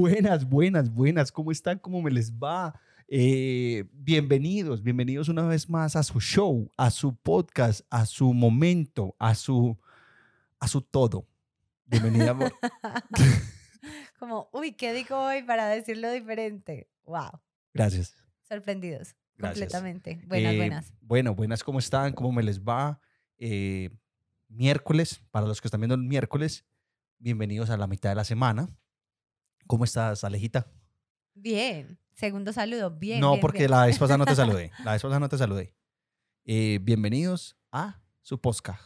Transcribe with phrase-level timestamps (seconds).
[0.00, 1.32] Buenas, buenas, buenas.
[1.32, 1.78] ¿Cómo están?
[1.80, 2.80] ¿Cómo me les va?
[3.08, 9.16] Eh, bienvenidos, bienvenidos una vez más a su show, a su podcast, a su momento,
[9.18, 9.76] a su,
[10.60, 11.26] a su todo.
[11.86, 12.36] Bienvenida.
[14.20, 16.88] Como, uy, ¿qué digo hoy para decirlo diferente?
[17.04, 17.40] Wow,
[17.74, 18.14] Gracias.
[18.48, 19.16] sorprendidos.
[19.36, 19.72] Gracias.
[19.72, 20.22] Completamente.
[20.28, 20.94] Buenas, Eh, buenas.
[21.00, 22.12] Bueno, buenas, ¿cómo están?
[22.12, 23.00] ¿Cómo me les va?
[23.38, 23.90] Eh,
[24.46, 26.64] miércoles, para los que están viendo el miércoles,
[27.18, 28.68] bienvenidos a la mitad de la semana.
[29.70, 30.66] ¿Cómo estás, Alejita?
[31.32, 31.96] Bien.
[32.14, 32.90] Segundo saludo.
[32.90, 33.20] Bien.
[33.20, 33.70] no, bien, porque bien.
[33.70, 34.72] la vez pasada no te saludé.
[34.84, 35.76] La vez pasada no te saludé.
[36.44, 38.82] Eh, bienvenidos a su podcast.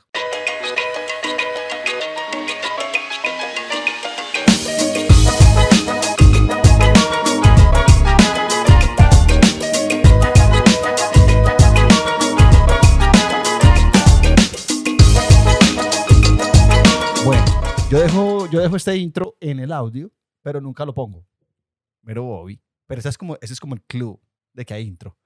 [17.24, 17.42] Bueno,
[17.91, 20.12] yo dejo, yo dejo este intro en el audio,
[20.44, 21.26] pero nunca lo pongo.
[22.02, 22.60] Mero Bobby.
[22.86, 24.20] Pero ese es como, ese es como el club
[24.52, 25.16] de que hay intro.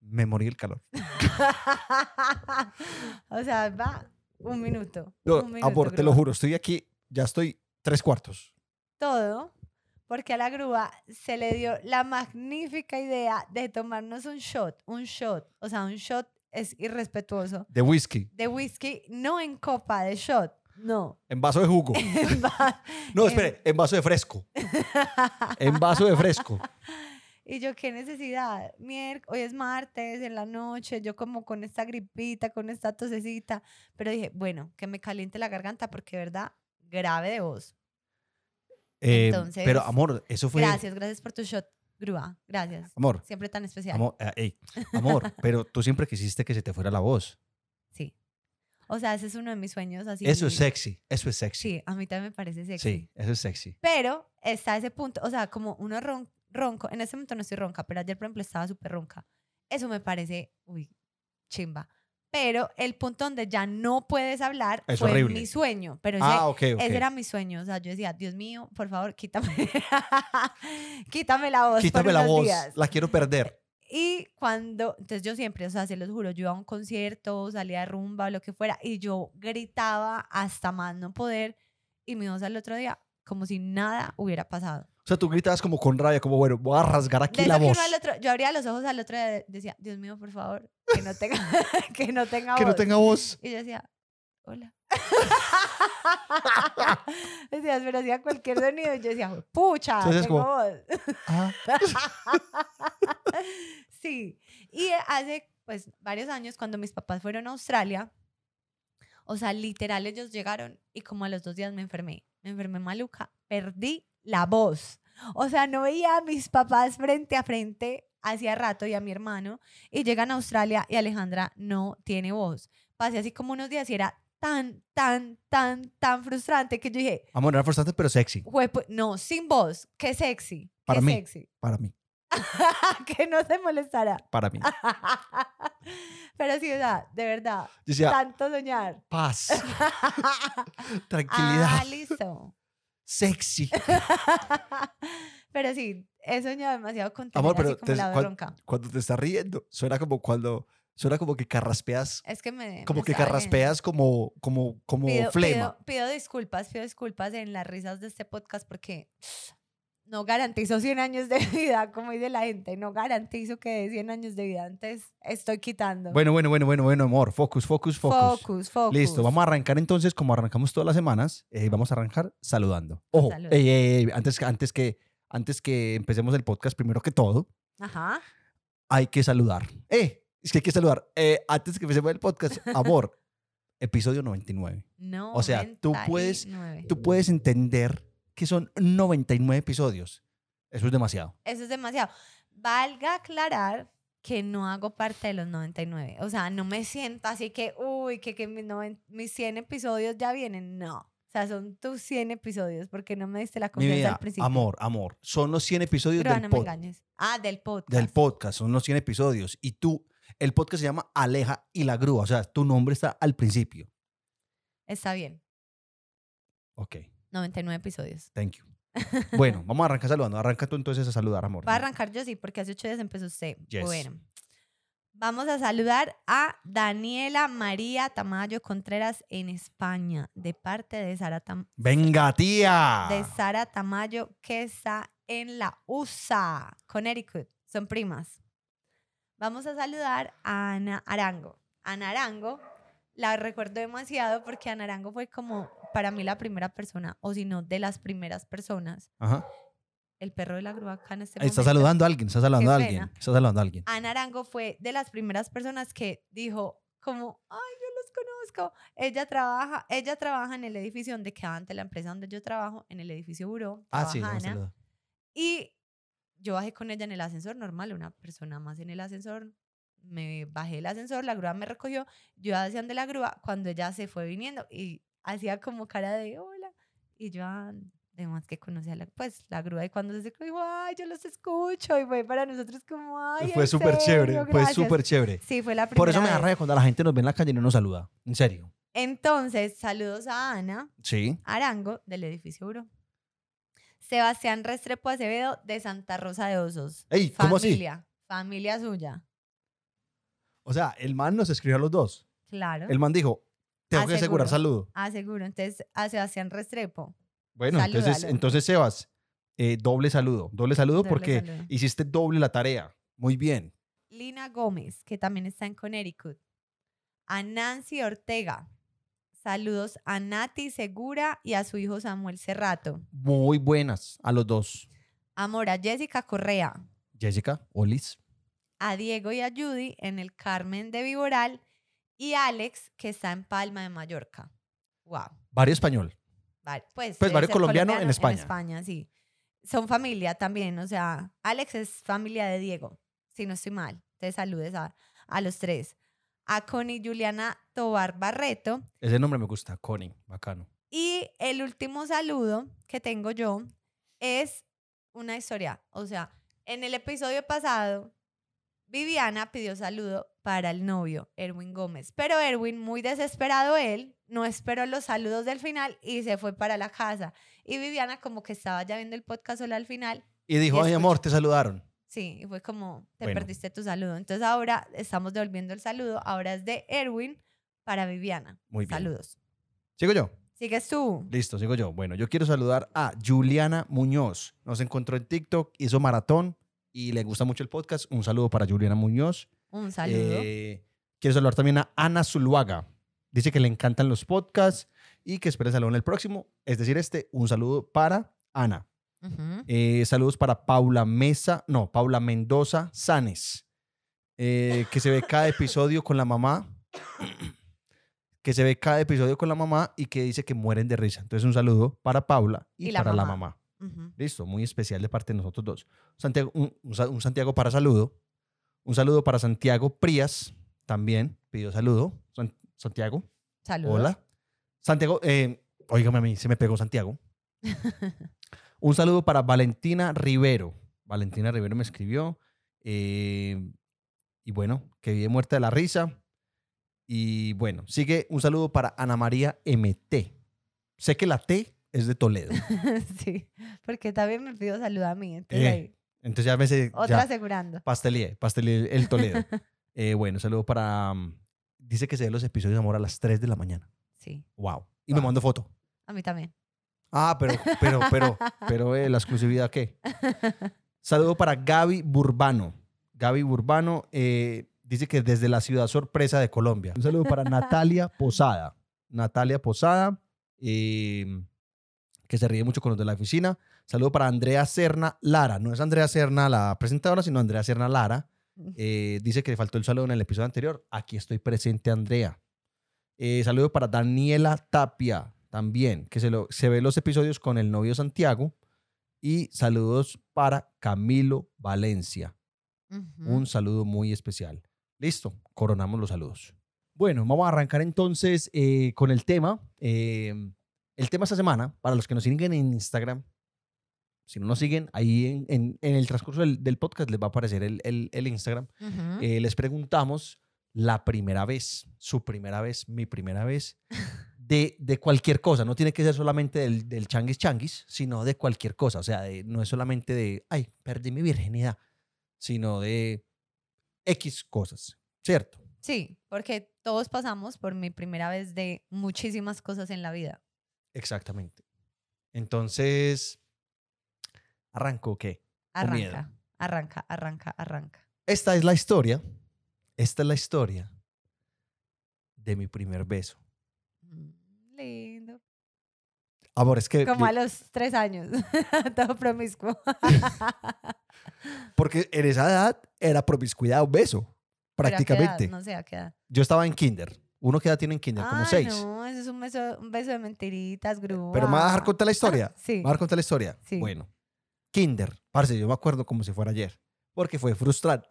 [0.00, 0.82] Me morí el calor.
[3.28, 4.06] o sea, va
[4.38, 5.14] un minuto.
[5.24, 8.52] No, un minuto, amor, te lo juro, estoy aquí, ya estoy tres cuartos.
[8.98, 9.54] Todo
[10.12, 15.04] porque a la grúa se le dio la magnífica idea de tomarnos un shot, un
[15.04, 15.48] shot.
[15.60, 17.64] O sea, un shot es irrespetuoso.
[17.70, 21.18] De whisky, De whisky, no en copa de shot, no.
[21.28, 21.92] en vaso de jugo.
[23.14, 24.46] No, espere, en vaso de fresco.
[25.58, 26.58] En vaso de fresco.
[27.44, 28.72] Y yo, qué necesidad.
[28.78, 33.64] Mier hoy es martes, en la noche, yo como con esta gripita, con esta tosecita.
[33.96, 37.76] Pero dije, bueno, que me caliente la garganta porque, verdad, grave de voz.
[39.00, 40.62] Eh, Entonces, pero, amor, eso fue.
[40.62, 41.66] Gracias, gracias por tu shot,
[41.98, 42.38] grúa.
[42.46, 42.92] Gracias.
[42.96, 43.96] Amor, Siempre tan especial.
[43.96, 44.58] amor, eh, ey,
[44.92, 47.40] amor, pero tú siempre quisiste que se te fuera la voz.
[47.90, 48.14] Sí.
[48.94, 50.26] O sea, ese es uno de mis sueños así.
[50.26, 51.60] Eso es sexy, eso es sexy.
[51.62, 52.88] Sí, a mí también me parece sexy.
[52.90, 53.76] Sí, eso es sexy.
[53.80, 57.56] Pero está ese punto, o sea, como uno ron- ronco, en este momento no estoy
[57.56, 59.24] ronca, pero ayer, por ejemplo, estaba súper ronca.
[59.70, 60.94] Eso me parece, uy,
[61.50, 61.88] chimba.
[62.30, 65.34] Pero el punto donde ya no puedes hablar Es fue horrible.
[65.40, 65.98] mi sueño.
[66.02, 66.80] Pero ese, Ah, ok, ok.
[66.80, 67.60] ese era mi sueño.
[67.60, 69.48] O sea, yo decía, Dios mío, por favor, quítame,
[71.10, 71.74] quítame la voz.
[71.74, 72.72] por Quítame la unos voz, días".
[72.76, 73.61] la quiero perder.
[73.94, 77.50] Y cuando, entonces yo siempre, o sea, se los juro, yo iba a un concierto,
[77.50, 81.58] salía de rumba, lo que fuera, y yo gritaba hasta más no poder,
[82.06, 84.88] y mi voz al otro día, como si nada hubiera pasado.
[85.00, 87.58] O sea, tú gritabas como con rabia, como, bueno, voy a rasgar aquí De la
[87.58, 87.76] que voz.
[87.78, 90.70] al otro, yo abría los ojos al otro día, y decía, Dios mío, por favor,
[90.94, 91.36] que no tenga,
[91.94, 92.76] que no tenga Que no voz".
[92.76, 93.38] tenga voz.
[93.42, 93.90] Y yo decía,
[94.44, 94.74] hola.
[97.50, 100.72] decía, pero hacía cualquier sonido, y yo decía, pucha, Entonces, tengo como- voz.
[101.28, 101.52] Ah,
[104.00, 104.38] sí.
[104.70, 108.12] Y hace pues varios años cuando mis papás fueron a Australia,
[109.24, 112.24] o sea, literal ellos llegaron y como a los dos días me enfermé.
[112.42, 115.00] Me enfermé maluca, perdí la voz.
[115.34, 119.10] O sea, no veía a mis papás frente a frente hacía rato y a mi
[119.12, 119.60] hermano
[119.90, 122.70] y llegan a Australia y Alejandra no tiene voz.
[122.96, 127.26] Pasé así como unos días y era tan, tan, tan, tan frustrante que yo dije,
[127.32, 128.42] amor, era frustrante, pero sexy.
[128.42, 131.12] "Juepu- no, sin voz, qué sexy, qué Para mí.
[131.14, 131.48] sexy.
[131.60, 131.94] Para mí,
[133.06, 134.16] que no se molestara.
[134.30, 134.58] para mí.
[136.36, 139.02] Pero sí, o sea, de verdad, decía, tanto soñar.
[139.08, 139.48] paz,
[141.08, 142.56] tranquilidad, Ah, listo.
[143.04, 143.70] sexy.
[145.52, 148.24] pero sí, he soñado demasiado con tener Amor, pero así como te- la voz cuan-
[148.24, 148.56] ronca.
[148.64, 152.84] Cuando te estás riendo, suena como cuando, suena como que carraspeas, Es que me...
[152.84, 155.76] como me que carraspeas como, como, como Pido, flema.
[155.78, 159.08] pido- pido disculpas, pido disculpas en las risas de este podcast porque
[160.04, 162.76] no garantizo 100 años de vida, como dice la gente.
[162.76, 166.12] No garantizo que de 100 años de vida antes estoy quitando.
[166.12, 167.32] Bueno, bueno, bueno, bueno, bueno, amor.
[167.32, 168.40] Focus, focus, focus.
[168.40, 168.98] focus, focus.
[168.98, 171.46] Listo, vamos a arrancar entonces como arrancamos todas las semanas.
[171.50, 173.02] eh, vamos a arrancar saludando.
[173.10, 174.98] Ojo, ey, ey, ey, antes, que- antes, que,
[175.30, 177.48] antes que empecemos el podcast, primero que todo,
[177.78, 178.20] Ajá.
[178.90, 179.66] hay que saludar.
[179.88, 181.08] Eh, es que hay que saludar.
[181.16, 183.18] Eh, antes que empecemos el podcast, amor,
[183.80, 184.84] episodio 99.
[184.98, 185.32] No.
[185.34, 186.86] O sea, tú puedes- 99.
[186.88, 188.04] Tú puedes entender
[188.34, 190.22] que son 99 episodios.
[190.70, 191.34] Eso es demasiado.
[191.44, 192.10] Eso es demasiado.
[192.50, 193.92] Valga aclarar
[194.22, 196.16] que no hago parte de los 99.
[196.20, 200.16] O sea, no me siento así que, uy, que, que mis, noven- mis 100 episodios
[200.16, 200.78] ya vienen.
[200.78, 200.98] No.
[200.98, 204.18] O sea, son tus 100 episodios porque no me diste la Mi confianza vida, al
[204.18, 204.44] principio.
[204.44, 205.18] amor, amor.
[205.22, 207.02] Son los 100 episodios Pero del, no me pod- engañes.
[207.16, 207.90] Ah, del podcast.
[207.98, 208.58] del podcast.
[208.58, 209.58] Son los 100 episodios.
[209.60, 210.06] Y tú,
[210.38, 212.22] el podcast se llama Aleja y la Grúa.
[212.22, 213.88] O sea, tu nombre está al principio.
[214.86, 215.42] Está bien.
[216.74, 216.96] Ok,
[217.30, 218.30] 99 episodios.
[218.32, 218.64] thank you.
[219.38, 220.36] Bueno, vamos a arrancar saludando.
[220.38, 221.66] Arranca tú entonces a saludar, amor.
[221.66, 223.56] Va a arrancar yo sí, porque hace ocho días empezó usted.
[223.68, 223.84] Yes.
[223.84, 224.20] Bueno.
[225.14, 231.68] Vamos a saludar a Daniela María Tamayo Contreras en España, de parte de Sara, Tam-
[231.76, 233.06] Venga, tía.
[233.08, 237.46] de Sara Tamayo, que está en la USA, Connecticut.
[237.66, 238.41] Son primas.
[239.42, 241.58] Vamos a saludar a Ana Arango.
[241.82, 242.60] Ana Arango
[243.14, 247.44] la recuerdo demasiado porque Ana Arango fue como para mí la primera persona, o si
[247.44, 249.10] no, de las primeras personas.
[249.18, 249.44] Ajá.
[250.20, 251.74] El perro de la grúa acá en este Ahí Está momento.
[251.74, 253.00] saludando a alguien, está saludando a Qué alguien.
[253.02, 253.12] pena.
[253.18, 253.84] Está saludando a alguien.
[253.88, 258.78] Ana Arango fue de las primeras personas que dijo como, ay, yo los conozco.
[258.94, 262.86] Ella trabaja, ella trabaja en el edificio donde queda ante la empresa donde yo trabajo,
[262.88, 263.84] en el edificio Buró.
[263.90, 264.72] Ah, sí, Ana.
[265.34, 265.74] Y
[266.42, 269.50] yo bajé con ella en el ascensor normal, una persona más en el ascensor.
[270.02, 272.06] Me bajé el ascensor, la grúa me recogió,
[272.36, 276.38] yo hacia donde la grúa cuando ella se fue viniendo y hacía como cara de
[276.40, 276.72] hola.
[277.16, 277.72] Y yo, ah,
[278.14, 281.98] además que conocía la, pues, la grúa y cuando se dijo, ay, yo los escucho.
[282.00, 284.46] Y fue para nosotros como, ay, Fue ¿en súper chévere, serio?
[284.50, 284.74] fue Gracias".
[284.74, 285.40] súper chévere.
[285.42, 287.26] Sí, fue la primera Por eso me da rabia cuando la gente nos ve en
[287.26, 288.10] la calle y no nos saluda.
[288.24, 288.74] En serio.
[288.94, 291.38] Entonces, saludos a Ana Sí.
[291.44, 292.88] Arango del edificio Buró.
[294.08, 297.06] Sebastián Restrepo Acevedo de Santa Rosa de Osos.
[297.10, 297.68] Ey, ¿cómo así?
[297.68, 299.22] familia, Familia suya.
[300.64, 302.26] O sea, el man nos escribió a los dos.
[302.48, 302.86] Claro.
[302.88, 303.44] El man dijo,
[303.88, 304.16] tengo que Aseguro.
[304.44, 304.88] asegurar saludo.
[304.94, 305.44] Ah, seguro.
[305.44, 307.14] Entonces, a Sebastián Restrepo.
[307.54, 309.10] Bueno, entonces, entonces Sebas,
[309.58, 310.48] eh, doble saludo.
[310.52, 311.64] Doble saludo Doble porque saludo.
[311.68, 312.94] hiciste doble la tarea.
[313.16, 313.74] Muy bien.
[314.10, 316.38] Lina Gómez, que también está en Connecticut.
[317.26, 318.68] A Nancy Ortega.
[319.42, 323.00] Saludos a Nati Segura y a su hijo Samuel Cerrato.
[323.10, 324.88] Muy buenas a los dos.
[325.34, 326.74] Amor a Jessica Correa.
[327.18, 328.18] Jessica, Olis.
[328.78, 331.60] a Diego y a Judy en el Carmen de Viboral
[332.16, 334.52] y Alex, que está en Palma de Mallorca.
[335.06, 335.26] Wow.
[335.50, 336.16] Vario español.
[336.62, 338.34] Vale, Pues, Pues ser colombiano en España.
[338.34, 339.08] En España, sí.
[339.64, 343.00] Son familia también, o sea, Alex es familia de Diego,
[343.32, 344.02] si no estoy mal.
[344.18, 344.94] Te saludes a,
[345.26, 345.96] a los tres.
[346.46, 348.82] A Connie Juliana Tobar Barreto.
[349.00, 349.76] Ese nombre me gusta.
[349.76, 350.66] Connie, bacano.
[350.90, 353.62] Y el último saludo que tengo yo
[354.20, 354.64] es
[355.12, 355.80] una historia.
[355.90, 356.30] O sea,
[356.66, 358.14] en el episodio pasado,
[358.86, 362.12] Viviana pidió saludo para el novio, Erwin Gómez.
[362.12, 366.76] Pero Erwin, muy desesperado él, no esperó los saludos del final y se fue para
[366.76, 367.32] la casa.
[367.64, 370.24] Y Viviana como que estaba ya viendo el podcast solo al final.
[370.46, 371.82] Y dijo, Y ay, amor, te saludaron.
[372.12, 373.40] Sí, y fue como, te Bueno.
[373.40, 374.18] perdiste tu saludo.
[374.18, 376.20] Entonces ahora estamos devolviendo el saludo.
[376.26, 377.40] Ahora es de Erwin
[377.84, 378.58] para Viviana.
[378.68, 378.98] Muy bien.
[378.98, 379.38] Saludos.
[379.96, 380.30] ¿Sigo yo?
[380.52, 381.26] Sigues tú.
[381.30, 381.90] Listo, sigo yo.
[381.94, 384.54] Bueno, yo quiero saludar a Juliana Muñoz.
[384.66, 386.54] Nos encontró en TikTok, hizo maratón
[386.92, 388.04] y le gusta mucho el podcast.
[388.12, 389.48] Un saludo para Juliana Muñoz.
[389.70, 390.18] Un saludo.
[390.42, 390.84] Eh,
[391.18, 392.86] quiero saludar también a Ana Zuluaga.
[393.30, 394.86] Dice que le encantan los podcasts
[395.24, 396.46] y que espera el saludo en el próximo.
[396.66, 398.86] Es decir, este, un saludo para Ana.
[399.68, 403.66] Eh, saludos para Paula Mesa, no, Paula Mendoza Sanes,
[404.36, 406.68] eh, que se ve cada episodio con la mamá,
[408.42, 411.20] que se ve cada episodio con la mamá y que dice que mueren de risa.
[411.20, 413.56] Entonces un saludo para Paula y, Y la para la mamá.
[413.80, 413.92] mamá.
[413.92, 414.12] Ujú.
[414.16, 415.86] Listo, muy especial de parte de nosotros dos.
[416.18, 418.16] Santiago, un, un sa- un Santiago para saludo.
[418.84, 420.54] Un saludo para Santiago Prías,
[420.86, 422.12] también pidió saludo.
[422.34, 423.22] San- Santiago,
[423.64, 423.94] Saludos.
[424.00, 424.20] hola.
[424.80, 427.18] Santiago, eh, óigame a mí, se me pegó Santiago.
[428.84, 430.74] Un saludo para Valentina Rivero.
[431.04, 432.36] Valentina Rivero me escribió.
[432.84, 433.70] eh,
[434.44, 436.18] y bueno, que vive muerta de la risa.
[437.06, 440.32] Y bueno, sigue un saludo para Ana María MT.
[440.96, 442.50] Sé que la T es de Toledo.
[443.24, 443.48] sí,
[443.84, 445.36] porque también me pidió salud a mí.
[445.36, 446.90] Entonces, Eh, ahí, Entonces ya me sé.
[446.92, 447.80] otra ya, asegurando.
[447.82, 449.44] pastelier, pastelier el Toledo.
[449.94, 451.12] Eh, bueno, saludo para.
[451.12, 451.38] mm,
[451.78, 453.90] dice que se ve los episodios de amor a las 3 de la mañana.
[454.16, 454.86] Sí, Wow.
[455.06, 455.26] Y me Wow.
[455.28, 455.68] mandó foto.
[456.06, 456.52] a mí también.
[457.12, 459.98] Ah, pero, pero, pero, pero, eh, la exclusividad, ¿qué?
[461.02, 462.74] Saludo para Gaby Burbano.
[463.14, 466.94] Gaby Burbano eh, dice que desde la ciudad sorpresa de Colombia.
[466.96, 468.76] Un saludo para Natalia Posada.
[469.10, 470.18] Natalia Posada,
[470.58, 471.42] eh,
[472.28, 473.58] que se ríe mucho con los de la oficina.
[473.84, 475.58] Saludo para Andrea Serna Lara.
[475.58, 478.28] No es Andrea Serna la presentadora, sino Andrea Serna Lara.
[478.76, 480.86] Eh, dice que le faltó el saludo en el episodio anterior.
[480.90, 482.38] Aquí estoy presente, Andrea.
[483.44, 487.94] Saludo para Daniela Tapia también, que se, lo, se ve los episodios con el novio
[487.94, 488.54] Santiago.
[489.20, 492.34] Y saludos para Camilo Valencia.
[493.26, 494.62] Un saludo muy especial.
[494.98, 496.54] Listo, coronamos los saludos.
[496.94, 499.60] Bueno, vamos a arrancar entonces eh, con el tema.
[499.78, 500.34] Eh,
[500.96, 503.22] el tema esta semana, para los que nos siguen en Instagram,
[504.26, 507.26] si no nos siguen, ahí en, en- en el transcurso del, del podcast les va
[507.26, 508.66] a aparecer el, el- el Instagram.
[509.20, 510.40] Eh, les preguntamos
[510.74, 513.78] la primera vez, su primera vez, mi primera vez,
[514.52, 515.64] de, de cualquier cosa.
[515.64, 518.98] No tiene que ser solamente del, del changuis changuis, sino de cualquier cosa.
[518.98, 521.78] O sea, de- no es solamente de, ay, perdí mi virginidad,
[522.38, 523.24] sino de
[524.04, 524.98] X cosas.
[525.24, 525.58] ¿cierto?
[525.80, 530.42] Sí, porque todos pasamos por mi primera vez de muchísimas cosas en la vida.
[530.94, 531.64] Exactamente.
[532.32, 533.38] Entonces,
[534.72, 535.42] ¿arranco qué?
[535.74, 538.00] Arranca, arranca, arranca, arranca.
[538.26, 539.22] Esta es la historia,
[539.96, 540.90] esta es la historia
[542.36, 543.36] de mi primer beso.
[544.82, 545.40] Lindo.
[546.54, 547.06] Amor, es que...
[547.06, 548.28] Como yo- a los tres años.
[548.96, 549.78] Todo promiscuo.
[551.76, 554.36] porque en esa edad era promiscuidad un beso,
[554.76, 555.06] Pero ¿a qué edad?
[555.06, 555.48] prácticamente.
[555.48, 556.14] No sé a qué edad.
[556.28, 557.18] Yo estaba en kinder.
[557.40, 558.24] ¿Uno qué edad tiene en kinder?
[558.24, 558.68] Como Ay, seis.
[558.68, 561.32] No, eso es un beso, un beso de mentiritas, grúa.
[561.32, 562.52] Pero me va a dejar contar la historia.
[562.56, 562.76] Sí.
[562.76, 563.58] ¿Me va a dejar contar la historia?
[563.62, 563.80] Sí.
[563.80, 564.08] Bueno.
[564.70, 565.12] Kinder.
[565.32, 566.78] Parce, yo me acuerdo como si fuera ayer.
[567.14, 568.08] Porque fue frustrante.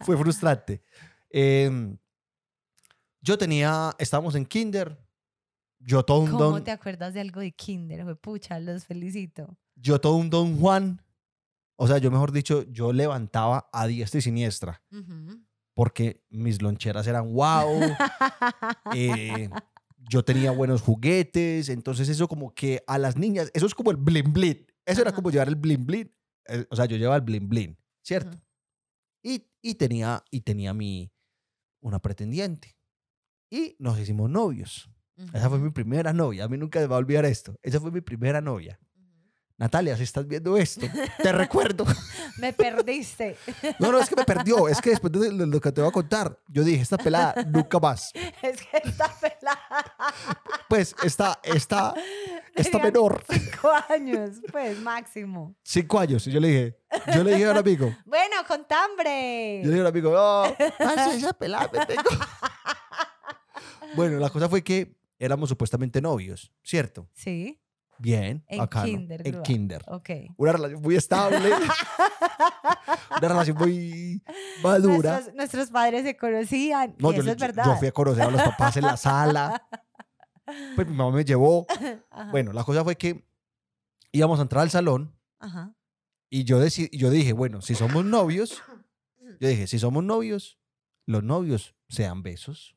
[0.00, 0.82] fue frustrante.
[1.30, 1.96] Em,
[3.20, 4.98] yo tenía, estábamos en kinder.
[5.86, 8.02] Yo todo un ¿Cómo don, te acuerdas de algo de Kinder?
[8.02, 9.56] Fue pucha, los felicito.
[9.76, 11.00] yo todo un don Juan.
[11.76, 14.82] O sea, yo mejor dicho, yo levantaba a diestra y siniestra.
[15.74, 17.78] Porque mis loncheras eran wow.
[18.96, 19.48] eh,
[20.10, 21.68] yo tenía buenos juguetes.
[21.68, 24.66] Entonces eso como que a las niñas, eso es como el blin blin.
[24.84, 26.12] Eso era como llevar el blin blin.
[26.48, 28.36] eh, o sea, yo llevaba el blin blin, ¿cierto?
[29.22, 31.12] Y, y tenía, y tenía mi,
[31.80, 32.76] una pretendiente.
[33.50, 34.90] Y nos hicimos novios.
[35.32, 36.44] Esa fue mi primera novia.
[36.44, 37.58] A mí nunca me va a olvidar esto.
[37.62, 38.78] Esa fue mi primera novia.
[39.58, 40.86] Natalia, si estás viendo esto,
[41.22, 41.86] te recuerdo.
[42.38, 43.38] Me perdiste.
[43.78, 44.68] No, no, es que me perdió.
[44.68, 47.78] Es que después de lo que te voy a contar, yo dije, esta pelada nunca
[47.80, 48.12] más.
[48.42, 49.84] es que está pelada.
[50.68, 51.94] Pues está, está,
[52.54, 53.24] está Tenía menor.
[53.30, 55.56] Cinco años, pues, máximo.
[55.62, 56.26] Cinco años.
[56.26, 56.78] Y yo le dije,
[57.14, 59.62] yo le dije a un amigo, Bueno, con tambre.
[59.62, 62.02] yo le dije a un amigo, no, parce, esa pelada me pegó.
[63.94, 67.08] Bueno, la cosa fue que éramos supuestamente novios, ¿cierto?
[67.14, 67.60] Sí,
[67.98, 68.84] Bien, En bacano.
[68.84, 69.42] kinder, En grúa.
[69.42, 69.82] kinder.
[69.86, 70.10] ok.
[70.36, 71.38] Una relación muy estable.
[73.18, 74.22] una relación muy
[74.62, 75.12] madura.
[75.12, 76.94] Nuestros, nuestros padres se conocían.
[76.98, 77.64] No, y yo, eso es verdad.
[77.64, 79.66] yo fui a conocer a los papás en la sala.
[80.74, 81.66] Pues mi mamá me llevó.
[82.10, 83.26] Ajá, Bueno, la cosa fue que
[84.12, 85.74] íbamos a entrar al salón Ajá.
[86.30, 88.62] y yo, deci- yo dije, bueno, si somos novios,
[89.40, 90.58] yo dije, si somos novios,
[91.06, 92.75] los novios se dan besos.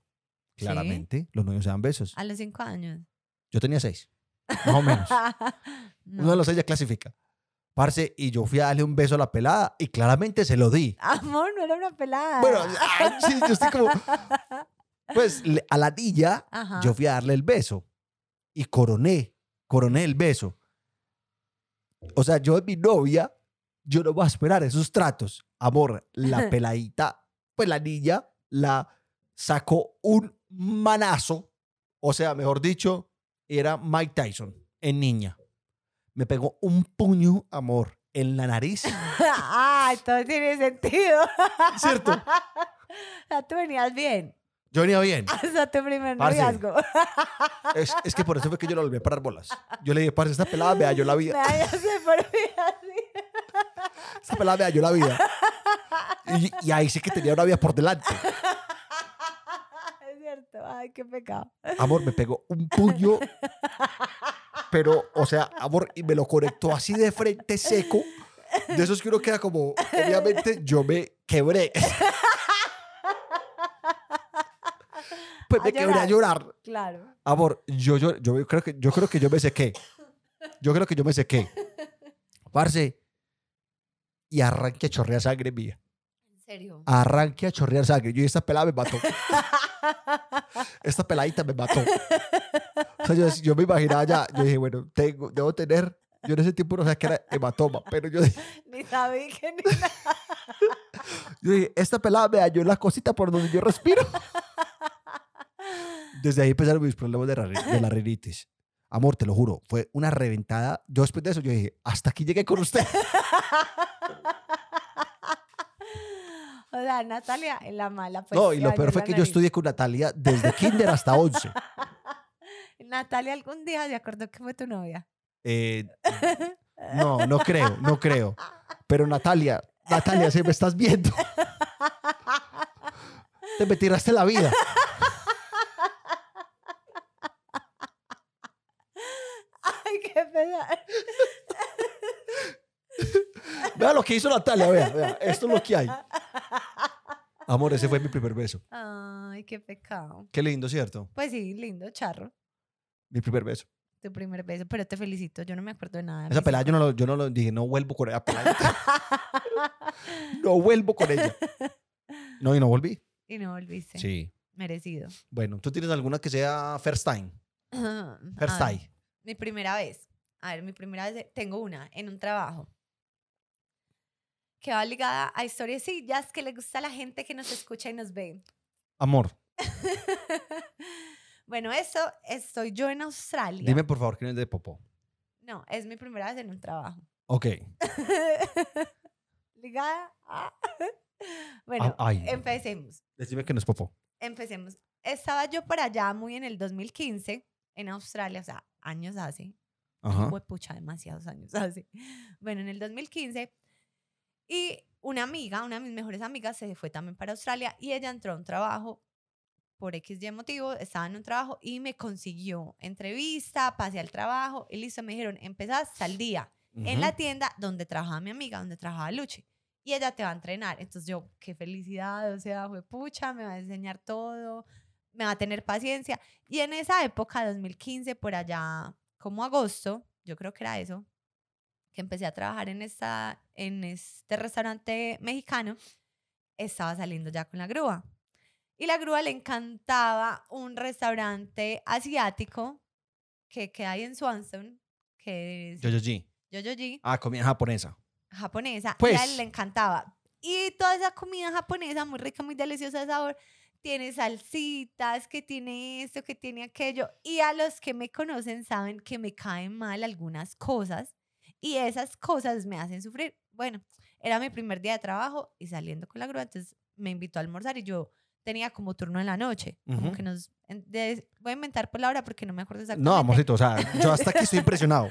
[0.66, 2.14] Claramente, los novios se dan besos.
[2.18, 3.00] A los cinco años.
[3.52, 4.10] Yo tenía seis,
[4.48, 5.10] más o menos.
[6.06, 6.24] No.
[6.24, 7.14] Uno de los seis ya clasifica.
[7.76, 10.72] Parce, y yo fui a darle un beso a la pelada y claramente se lo
[10.72, 10.98] di.
[11.00, 12.42] Amor, no era una pelada.
[12.42, 12.60] Bueno,
[13.00, 13.90] ay, sí, yo estoy como.
[15.14, 16.82] Pues a la niña, Ajá.
[16.84, 17.84] yo fui a darle el beso
[18.54, 19.36] y coroné,
[19.68, 20.58] coroné el beso.
[22.16, 23.34] O sea, yo de mi novia,
[23.84, 25.46] yo no voy a esperar esos tratos.
[25.60, 27.26] Amor, la peladita,
[27.56, 28.88] pues la niña, la
[29.40, 31.50] sacó un manazo.
[32.02, 33.10] O sea, mejor dicho,
[33.48, 35.38] era Mike Tyson en niña.
[36.14, 38.84] Me pegó un puño, amor, en la nariz.
[39.50, 41.22] Ay, todo tiene sentido.
[41.78, 42.12] ¿Cierto?
[43.30, 44.36] Sea, tú venías bien.
[44.72, 45.26] Yo venía bien.
[45.30, 46.38] Hasta tu primer Parce.
[46.42, 46.76] noviazgo.
[47.76, 49.50] Es, es que por eso fue que yo no volví a parar bolas.
[49.84, 51.42] Yo le dije, parce, esta pelada me halló la Me vida.
[51.44, 53.22] hallaste por mí así.
[54.22, 55.18] Esta pelada me halló la vida.
[56.38, 58.06] Y, y ahí sí que tenía una vida por delante.
[60.66, 61.52] Ay, qué pecado.
[61.78, 63.20] Amor, me pegó un puño.
[64.72, 68.04] Pero, o sea, amor, y me lo conectó así de frente seco.
[68.68, 71.72] De esos que uno queda como, obviamente, yo me quebré.
[75.48, 76.56] Pues A me quebré a llorar.
[76.64, 77.16] Claro.
[77.24, 79.74] Amor, yo, yo, yo, creo que, yo creo que yo me sequé.
[80.62, 81.50] Yo creo que yo me sequé.
[82.52, 83.02] Parce.
[84.30, 85.80] Y arranqué a chorrear sangre mía.
[86.28, 86.84] En serio.
[86.86, 88.10] Arranqué a chorrear sangre.
[88.12, 88.98] Yo dije, esta pelada me mató.
[90.84, 91.80] Esta peladita me mató.
[93.00, 94.28] O sea, yo, yo me imaginaba ya.
[94.36, 95.98] Yo dije, bueno, tengo, debo tener.
[96.24, 99.52] Yo en ese tiempo no sabía que era hematoma, pero yo, dije- Ni sabía que
[99.54, 99.92] ni nada.
[101.42, 104.02] yo dije, esta pelada me dañó la cosita por donde yo respiro.
[106.22, 108.50] Desde ahí empezaron mis problemas de, la- de la rinitis.
[108.90, 110.84] Amor, te lo juro, fue una reventada.
[110.88, 112.86] Yo después de eso, yo dije, hasta aquí llegué con usted.
[116.72, 118.24] O sea, Natalia es la mala.
[118.24, 121.52] Pues, no, y lo peor fue que yo estudié con Natalia desde kinder hasta 11.
[122.86, 125.08] Natalia algún día se acordó que fue tu novia.
[125.44, 125.86] Eh,
[126.96, 128.36] no, no creo, no creo.
[128.88, 131.10] Pero Natalia, Natalia, si me estás viendo,
[133.58, 134.52] te me tiraste la vida.
[139.62, 140.86] Ay, qué pesar.
[143.76, 145.88] Vea lo que hizo Natalia, vea, vea, esto es lo que hay.
[147.48, 148.62] Amor, ese fue mi primer beso.
[148.70, 150.28] Ay, qué pecado.
[150.32, 151.10] Qué lindo, ¿cierto?
[151.16, 152.32] Pues sí, lindo, charro.
[153.10, 153.66] Mi primer beso.
[154.02, 155.44] Tu primer beso, pero te felicito.
[155.44, 156.30] Yo no me acuerdo de nada.
[156.30, 158.24] de Esa pelada yo no, lo, yo no lo dije, no vuelvo con ella.
[158.24, 158.56] pelada.
[160.44, 161.36] No vuelvo con ella.
[162.40, 163.02] No, y no volví.
[163.28, 164.00] Y no volviste.
[164.00, 164.32] Sí.
[164.54, 165.08] Merecido.
[165.30, 167.32] Bueno, ¿tú tienes alguna que sea first time?
[168.38, 168.92] First time.
[169.24, 170.08] Mi primera vez.
[170.42, 171.28] A ver, mi primera vez.
[171.34, 172.70] Tengo una en un trabajo.
[174.60, 177.94] Que va ligada a historiecillas que le gusta a la gente que nos escucha y
[177.94, 178.42] nos ve.
[178.98, 179.32] Amor,
[181.46, 183.64] bueno, eso estoy yo en Australia.
[183.66, 184.80] dime por favor quién es de Popó.
[185.42, 187.00] No, es mi primera vez en un trabajo.
[187.28, 187.46] Ok.
[189.56, 190.54] ligada a...
[191.66, 192.24] bueno, Ah, ay.
[192.28, 193.04] empecemos.
[193.18, 193.94] Decime que no es Popó.
[194.20, 194.78] Empecemos.
[195.04, 199.54] Estaba yo por allá muy en el 2015 en Australia, o sea, años hace.
[200.02, 200.30] Ajá.
[200.42, 201.88] pucha, demasiados años hace.
[202.40, 203.54] Bueno, en el 2015.
[204.50, 208.10] Y una amiga, una de mis mejores amigas, se fue también para Australia y ella
[208.10, 209.02] entró a un trabajo
[209.78, 214.68] por X y motivo, estaba en un trabajo y me consiguió entrevista, pasé al trabajo
[214.70, 218.78] y listo, me dijeron, empezás al día en la tienda donde trabajaba mi amiga, donde
[218.78, 219.46] trabajaba Luchi.
[219.84, 220.80] Y ella te va a entrenar.
[220.80, 224.66] Entonces yo, qué felicidad, o sea, fue pucha, me va a enseñar todo,
[225.14, 226.20] me va a tener paciencia.
[226.48, 231.06] Y en esa época, 2015, por allá, como agosto, yo creo que era eso,
[231.94, 235.76] que empecé a trabajar en, esta, en este restaurante mexicano,
[236.58, 238.04] estaba saliendo ya con la grúa.
[238.78, 242.82] Y la grúa le encantaba un restaurante asiático
[243.50, 244.80] que queda ahí en Swanson,
[245.18, 246.26] que es Yo, yo, G.
[246.52, 247.98] Yoyoji, Ah, comida japonesa.
[248.32, 249.22] japonesa, y a Pues.
[249.24, 250.16] él le encantaba.
[250.42, 253.38] Y toda esa comida japonesa, muy rica, muy deliciosa de sabor,
[253.82, 257.10] tiene salsitas, que tiene esto, que tiene aquello.
[257.24, 261.16] Y a los que me conocen saben que me caen mal algunas cosas
[261.62, 263.36] y esas cosas me hacen sufrir.
[263.52, 263.82] Bueno,
[264.20, 267.42] era mi primer día de trabajo y saliendo con la grúa, entonces me invitó a
[267.42, 268.12] almorzar y yo
[268.44, 269.78] tenía como turno en la noche.
[269.86, 270.12] Como Ujú.
[270.14, 270.52] que nos...
[270.68, 273.10] de- voy a inventar por la hora porque no me acuerdo exactamente.
[273.10, 275.10] No, amorcito, o sea, yo hasta aquí estoy impresionado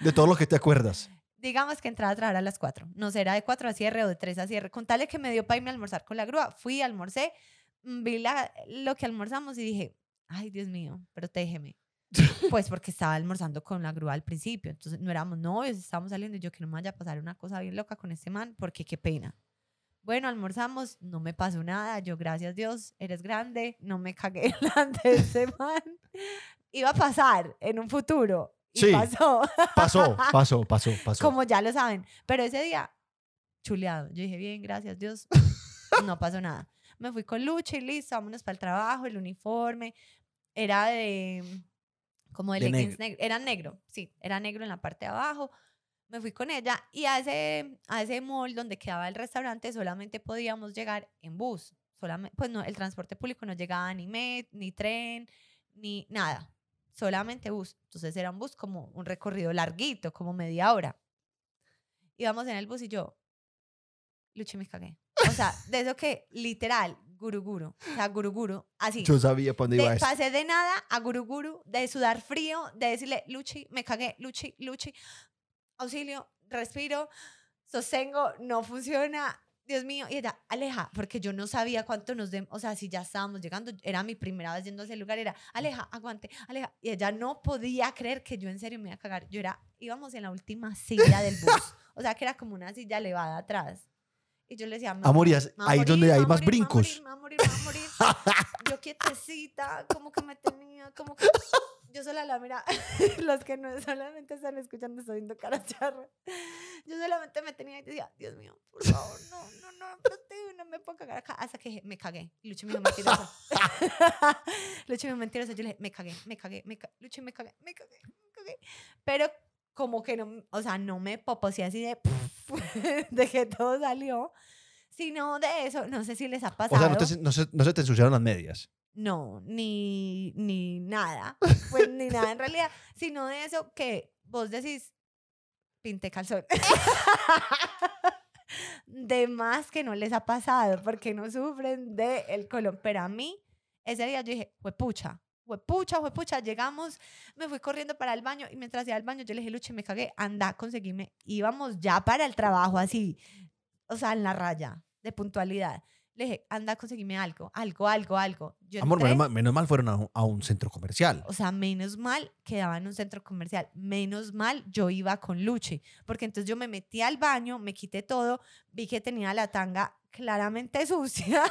[0.00, 1.10] de todo lo que te acuerdas.
[1.36, 2.88] digamos que entraba a trabajar a las 4.
[2.94, 4.70] No sé, era de 4 a cierre o de 3 a cierre.
[4.70, 7.32] Con tal de que me dio para irme a almorzar con la grúa, fui, almorcé,
[7.82, 9.96] mm, vi la- lo que almorzamos y dije,
[10.28, 11.76] ay, Dios mío, protégeme.
[12.50, 14.70] Pues porque estaba almorzando con la grúa al principio.
[14.70, 17.34] Entonces no éramos novios, estábamos saliendo y yo que no me vaya a pasar una
[17.36, 19.34] cosa bien loca con este man, porque qué pena.
[20.02, 21.98] Bueno, almorzamos, no me pasó nada.
[22.00, 25.82] Yo, gracias Dios, eres grande, no me cagué delante de ese man.
[26.72, 28.54] Iba a pasar en un futuro.
[28.72, 28.92] Y Sí.
[28.92, 29.42] pasó.
[29.76, 31.24] Pasó, pasó, pasó, pasó.
[31.24, 32.04] Como ya lo saben.
[32.26, 32.90] Pero ese día,
[33.62, 34.08] chuleado.
[34.08, 35.28] Yo dije, bien, gracias Dios.
[36.04, 36.68] No pasó nada.
[36.98, 39.94] Me fui con Lucha y listo, vámonos para el trabajo, el uniforme.
[40.54, 41.42] Era de,
[42.40, 43.18] como de, De leggings negro.
[43.20, 45.50] Era negro, sí, era negro en la parte de abajo.
[46.08, 50.20] Me fui con ella y a ese, a ese mall donde quedaba el restaurante solamente
[50.20, 51.74] podíamos llegar en bus.
[52.00, 55.28] Solamente, pues no, el transporte público no llegaba ni met, ni tren,
[55.74, 56.50] ni nada.
[56.92, 57.76] Solamente bus.
[57.84, 60.98] Entonces era un bus como un recorrido larguito, como media hora.
[62.16, 63.18] Íbamos en el bus y yo,
[64.32, 64.96] Luchi, me cagué.
[65.28, 67.68] O sea, de eso que literal, guruguru.
[67.68, 69.04] O sea, guruguru, así.
[69.04, 70.06] Yo sabía para dónde De- iba esto.
[70.06, 74.92] pasé de nada a guruguru, de sudar frío, de decirle, Luchi, me cagué, Luchi, Luchi,
[75.78, 77.08] auxilio, respiro,
[77.66, 80.06] sostengo, no funciona, Dios mío.
[80.10, 83.40] Y ella, aleja, porque yo no sabía cuánto nos den, o sea, si ya estábamos
[83.40, 86.72] llegando, era mi primera vez yendo a ese lugar, era, aleja, aguante, aleja.
[86.80, 89.28] Y ella no podía creer que yo en serio me iba a cagar.
[89.28, 92.72] Yo era, íbamos en la última silla del bus, o sea, que era como una
[92.74, 93.86] silla elevada atrás.
[94.50, 95.88] Y yo le decía, "Me Amor, y voy a as- me voy a ahí morir,
[95.88, 96.74] donde hay más morir, me voy a brincos.
[96.74, 97.88] morir, me voy a morir, me voy a morir.
[98.70, 101.26] Yo quietecita, como que me tenía, como que
[101.92, 102.64] yo sola la mira,
[103.18, 106.08] los que no solamente están escuchando estoy viendo cara charra.
[106.86, 110.64] Yo solamente me tenía y decía, Dios mío, por favor, no, no, no, protege, no
[110.66, 111.34] me puedo cagar acá.
[111.34, 112.32] Hasta que me cagué.
[112.42, 113.32] Lucho me dijo mentirosa.
[114.86, 115.52] Lucho me dijo mentirosa.
[115.52, 116.94] Yo le dije, me cagué, me cagué, me cagué.
[117.00, 118.58] Lucho me cagué, me cagué, me cagué.
[119.04, 119.30] Pero
[119.74, 121.98] como que no, o sea, no me poposé así de,
[123.10, 124.32] de que todo salió.
[124.90, 126.80] Sino de eso, no sé si les ha O pasado.
[126.80, 128.70] sea, no, te- no se, no se te ensuciaron las medias.
[128.92, 131.38] No, ni, ni nada,
[131.70, 134.92] pues ni nada en realidad, sino de eso que vos decís,
[135.80, 136.44] pinte calzón.
[138.86, 142.80] de más que no les ha pasado, porque no sufren de el color.
[142.82, 143.38] Pero a mí,
[143.84, 146.98] ese día yo dije, huepucha, huepucha, huepucha, llegamos,
[147.36, 149.72] me fui corriendo para el baño y mientras iba al baño yo le dije, Luche,
[149.72, 151.12] me cagué, anda, conseguime.
[151.24, 153.18] Íbamos ya para el trabajo así,
[153.86, 155.82] o sea, en la raya de puntualidad.
[156.20, 158.54] Le dije, anda, conseguime algo, algo, algo, algo.
[158.68, 161.24] Yo Amor, entré, menos mal, menos mal fueron a, un- a un centro comercial.
[161.26, 163.70] o sea, menos mal quedaba en un centro comercial.
[163.72, 165.82] Menos mal yo iba con Luchi.
[166.04, 169.96] Porque entonces yo me metí al baño, me quité todo, vi que tenía la tanga
[170.10, 171.42] claramente sucia.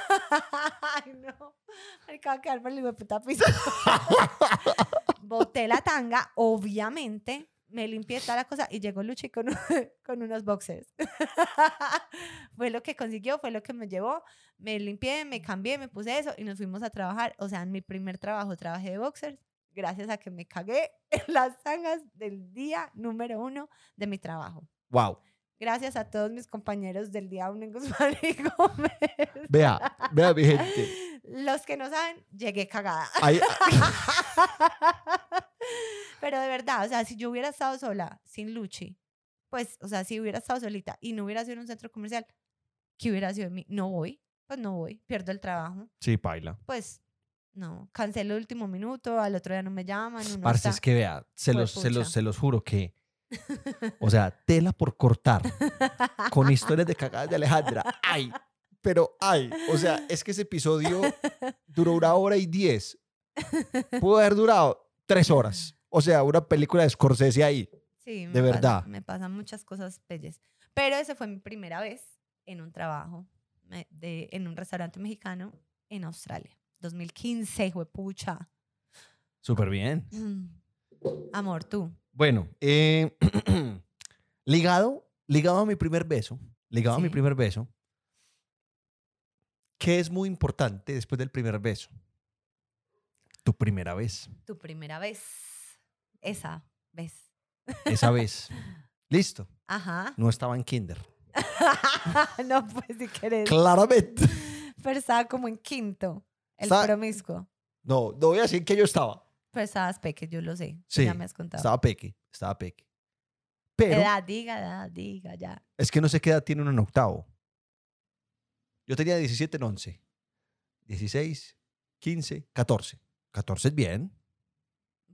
[1.03, 1.55] Ay, no.
[2.07, 3.45] Me acaba de quedar por el puta piso.
[5.21, 7.49] Boté la tanga, obviamente.
[7.69, 9.45] Me limpié toda la cosa y llegó Luchi con,
[10.05, 10.93] con unos boxers.
[12.57, 14.23] fue lo que consiguió, fue lo que me llevó.
[14.57, 17.35] Me limpié, me cambié, me puse eso y nos fuimos a trabajar.
[17.39, 19.37] O sea, en mi primer trabajo trabajé de boxers
[19.71, 24.67] gracias a que me cagué en las zangas del día número uno de mi trabajo.
[24.89, 25.19] Wow.
[25.59, 28.91] Gracias a todos mis compañeros del día uno en Guzmán y Gómez.
[29.49, 30.87] Vea, vea mi gente.
[31.23, 33.07] Los que no saben, llegué cagada.
[33.21, 33.41] Ahí-
[36.21, 38.97] Pero de verdad, o sea, si yo hubiera estado sola, sin Luchi,
[39.49, 42.25] pues, o sea, si hubiera estado solita y no hubiera sido en un centro comercial,
[42.97, 43.65] ¿qué hubiera sido de mí?
[43.69, 45.89] No voy, pues no voy, pierdo el trabajo.
[45.99, 46.59] sí, paila.
[46.65, 47.01] Pues,
[47.53, 50.93] no, cancelo el último minuto, al otro día no me llaman, uno Parce, es que
[50.93, 52.95] vea, se los, se, los, se los juro que.
[53.99, 55.41] O sea, tela por cortar
[56.31, 57.83] con historias de cagadas de Alejandra.
[58.01, 58.31] ¡Ay!
[58.81, 59.49] Pero, ay.
[59.71, 61.01] O sea, es que ese episodio
[61.67, 62.97] duró una hora y diez.
[63.99, 65.75] Pudo haber durado tres horas.
[65.89, 67.67] O sea, una película de Scorsese ahí.
[67.97, 68.85] Sí, me De pasa- verdad.
[68.85, 70.39] me pasan muchas cosas pelles.
[70.75, 73.27] Pero esa fue mi primera vez en un trabajo
[73.89, 75.51] de, en un restaurante mexicano
[75.89, 76.55] en Australia.
[76.79, 78.49] 2015, pucha.
[79.41, 80.07] Súper bien.
[81.33, 81.91] Amor, tú.
[82.11, 83.17] Bueno, eh,
[84.45, 87.67] ligado, ligado a mi primer beso, ligado a mi primer beso,
[89.79, 91.89] ¿qué es muy importante después del primer beso?
[93.49, 95.19] Tu primera vez, Tu primera vez.
[96.21, 97.31] Esa vez.
[97.85, 98.47] esa vez.
[99.09, 100.13] Listo, Ajá.
[100.17, 101.03] no estaba en kinder.
[102.45, 103.49] no, pues si querés.
[103.49, 104.23] Claramente.
[104.83, 106.23] Pero estaba como en quinto.
[106.57, 107.49] El promiscuo.
[107.81, 109.25] No, no voy a decir que yo estaba.
[109.49, 110.77] Pero estabas peque, yo lo sé.
[110.87, 111.59] Sí, Ya me has contado.
[111.59, 112.87] Estaba peque, estaba peque.
[113.75, 115.65] Pero Edad, diga, edad, diga, ya.
[115.75, 117.25] es que no sé qué edad tiene uno en octavo.
[118.85, 120.01] Yo tenía 17 en 11.
[120.85, 121.57] 16,
[121.99, 122.99] 15, 14.
[123.31, 124.11] 14 es bien.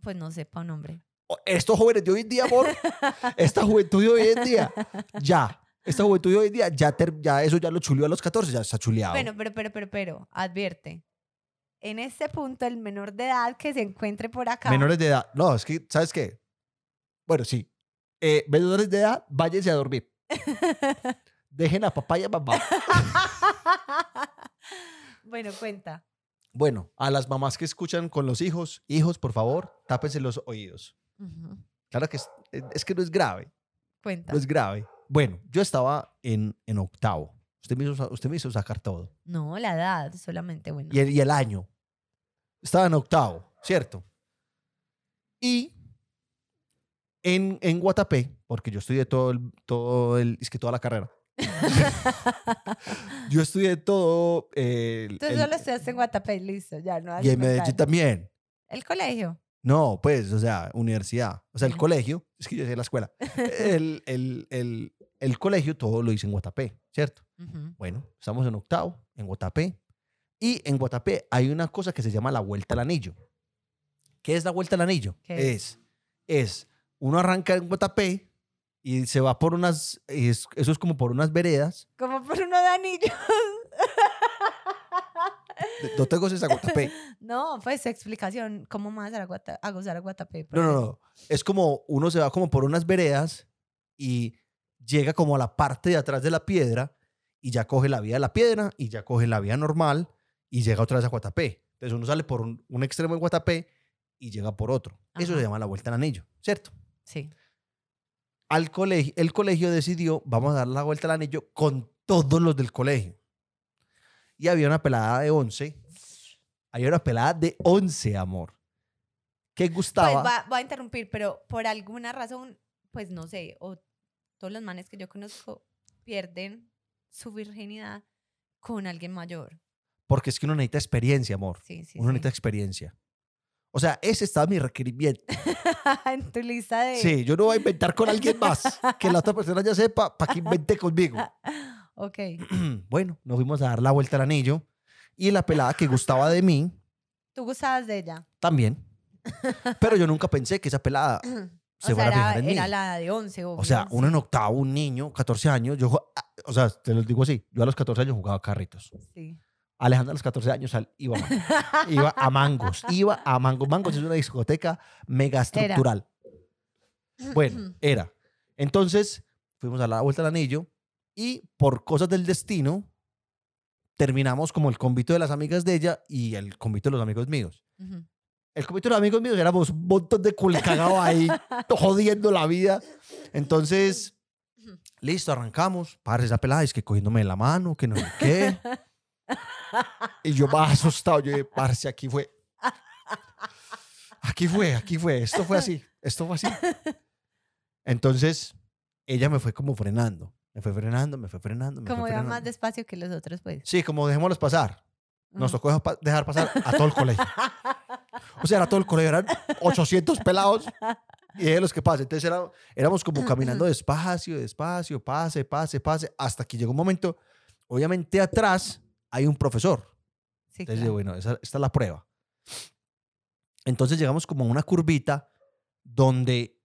[0.01, 1.01] Pues no sepa un nombre.
[1.27, 2.67] O- Estos jóvenes de hoy en día, amor,
[3.37, 4.71] esta juventud de hoy en día,
[5.21, 8.09] ya, esta juventud de hoy en día, ya, ter- ya eso ya lo chuleó a
[8.09, 9.13] los 14, ya está chuleado.
[9.13, 11.03] Bueno, pero, pero, pero, pero, advierte.
[11.81, 14.69] En este punto, el menor de edad que se encuentre por acá.
[14.69, 16.39] Menores de edad, no, es que, ¿sabes qué?
[17.27, 17.71] Bueno, sí.
[18.21, 20.11] Eh, menores de edad, váyanse a dormir.
[21.49, 22.53] Dejen a papá y a mamá.
[25.23, 26.03] bueno, cuenta.
[26.57, 30.95] Bueno, a las mamás que escuchan con los hijos, hijos, por favor, tápense los oídos.
[31.89, 32.29] Claro que es,
[32.73, 33.51] es que no es grave,
[34.01, 34.31] Cuenta.
[34.31, 34.87] no es grave.
[35.09, 37.33] Bueno, yo estaba en, en octavo.
[37.61, 39.11] Usted me, hizo, usted me hizo sacar todo.
[39.25, 40.89] No, la edad, solamente, bueno.
[40.93, 41.67] y el, y el año.
[42.61, 44.01] Estaba en octavo, ¿cierto?
[45.41, 45.73] Y
[47.21, 51.11] en, en Guatapé, porque yo estudié todo el, todo el, es que toda la carrera.
[53.29, 57.39] Yo estudié todo el, Tú el- solo estudiaste en Guatapé, listo, ya no y en
[57.39, 58.29] Medellín también.
[58.67, 59.39] El colegio.
[59.63, 61.43] No, pues, o sea, universidad.
[61.51, 61.79] O sea, el Ujú.
[61.79, 63.11] colegio, es que yo decía la escuela.
[63.59, 67.23] El, el, el, el colegio todo lo hice en Guatapé, ¿cierto?
[67.77, 69.79] Bueno, estamos en octavo, en Guatapé.
[70.39, 73.15] Y en Guatapé hay una cosa que se llama la vuelta al anillo.
[74.21, 75.15] ¿Qué es la vuelta al anillo?
[75.23, 75.79] ¿Qué Es,
[76.27, 76.67] es,
[76.99, 78.29] uno arranca en Guatapé
[78.87, 81.87] y se va por unas, es- eso es como por unas veredas.
[81.97, 83.11] Como por uno de anillos.
[85.97, 86.91] No tengo esa Guatapé.
[87.19, 88.67] no, pues explicación.
[88.69, 90.47] ¿Cómo más a, Guata- a gozar a Guatapé?
[90.51, 90.99] No, no, no.
[91.29, 93.47] Es como uno se va como por unas veredas
[93.97, 94.35] y
[94.85, 96.95] llega como a la parte de atrás de la piedra
[97.41, 100.09] y ya coge la vía de la piedra y ya coge la vía normal
[100.49, 101.63] y llega otra vez a Guatapé.
[101.73, 103.67] Entonces uno sale por un, un extremo de Guatapé
[104.19, 104.97] y llega por otro.
[105.17, 105.39] Eso Ajá.
[105.39, 106.71] se llama la vuelta al anillo, ¿cierto?
[107.03, 107.31] Sí.
[108.55, 112.55] Al colegio, el colegio decidió, vamos a dar la vuelta al anillo con todos los
[112.55, 113.19] del colegio.
[114.37, 115.75] Y había una pelada de 11.
[116.71, 118.53] Había una pelada de 11, amor.
[119.53, 120.21] Que gustaba.
[120.21, 122.57] Pues va- voy a interrumpir, pero por alguna razón,
[122.91, 123.75] pues no sé, o
[124.37, 125.65] todos los manes que yo conozco
[126.05, 126.71] pierden
[127.09, 128.05] su virginidad
[128.61, 129.59] con alguien mayor.
[130.07, 131.59] Porque es que uno necesita experiencia, amor.
[131.61, 132.13] Sí, sí, uno sí.
[132.13, 132.95] necesita experiencia.
[133.77, 135.21] O sea, ese estaba mi requerimiento.
[136.05, 136.95] en tu lista de...
[136.95, 138.79] Sí, yo no voy a inventar con alguien más.
[138.97, 141.17] Que la otra persona ya sepa para que invente conmigo.
[141.95, 142.17] ok.
[142.89, 144.63] bueno, nos fuimos a dar la vuelta al anillo.
[145.17, 146.71] Y la pelada que gustaba de mí
[147.33, 148.25] Tú gustabas de ella.
[148.39, 148.81] también.
[149.81, 151.19] Pero yo nunca pensé que esa pelada
[151.77, 152.51] se o sea, fuera a era, fijar en mí.
[152.53, 153.61] era la de 11, obvio.
[153.61, 155.77] O sea, uno en octavo, un niño, 14 años.
[155.77, 157.45] Yo, ah, o sea, te lo digo así.
[157.51, 158.89] Yo a los 14 años jugaba carritos.
[159.13, 159.37] Sí.
[159.77, 162.83] Alejandra a los 14 años iba, a- iba a Mangos.
[162.89, 163.67] Iba a Mangos.
[163.67, 166.07] Mangos es una discoteca mega estructural.
[167.33, 168.11] Bueno, era.
[168.57, 169.23] Entonces,
[169.59, 170.67] fuimos a la vuelta al anillo
[171.15, 172.89] y por cosas del destino,
[173.97, 177.27] terminamos como el convito de las amigas de ella y el convito de los amigos
[177.27, 177.63] míos.
[178.53, 181.27] El comité de amigos míos éramos un montón de culicagados ahí,
[181.69, 182.81] jodiendo la vida.
[183.33, 184.15] Entonces,
[185.01, 185.97] listo, arrancamos.
[186.03, 188.57] Padre, esa pelada es que cogiéndome la mano, que no sé qué.
[190.23, 192.31] Y yo más asustado, yo dije, parce, aquí fue.
[194.21, 195.21] Aquí fue, aquí fue.
[195.21, 196.47] Esto fue así, esto fue así.
[197.83, 198.55] Entonces,
[199.05, 200.33] ella me fue como frenando.
[200.53, 201.81] Me fue frenando, me fue frenando.
[201.81, 203.61] Me Como iba más despacio que los otros, pues.
[203.65, 204.83] Sí, como dejémoslos pasar.
[205.31, 207.25] Nos tocó dejar pa- dejar pasar a todo el colegio.
[208.41, 209.25] O sea, era todo el colegio, eran
[209.59, 210.65] 800 pelados
[211.37, 212.03] y de los que pasen.
[212.03, 217.17] Entonces era- éramos como caminando despacio, despacio, pase, pase, pase, hasta que llegó un momento,
[217.67, 218.81] obviamente atrás
[219.15, 219.91] hay un profesor.
[220.49, 220.93] Sí, Entonces, claro.
[220.93, 222.05] bueno, esa- esta es la prueba.
[223.65, 225.29] Entonces llegamos como a una curvita
[225.83, 226.59] donde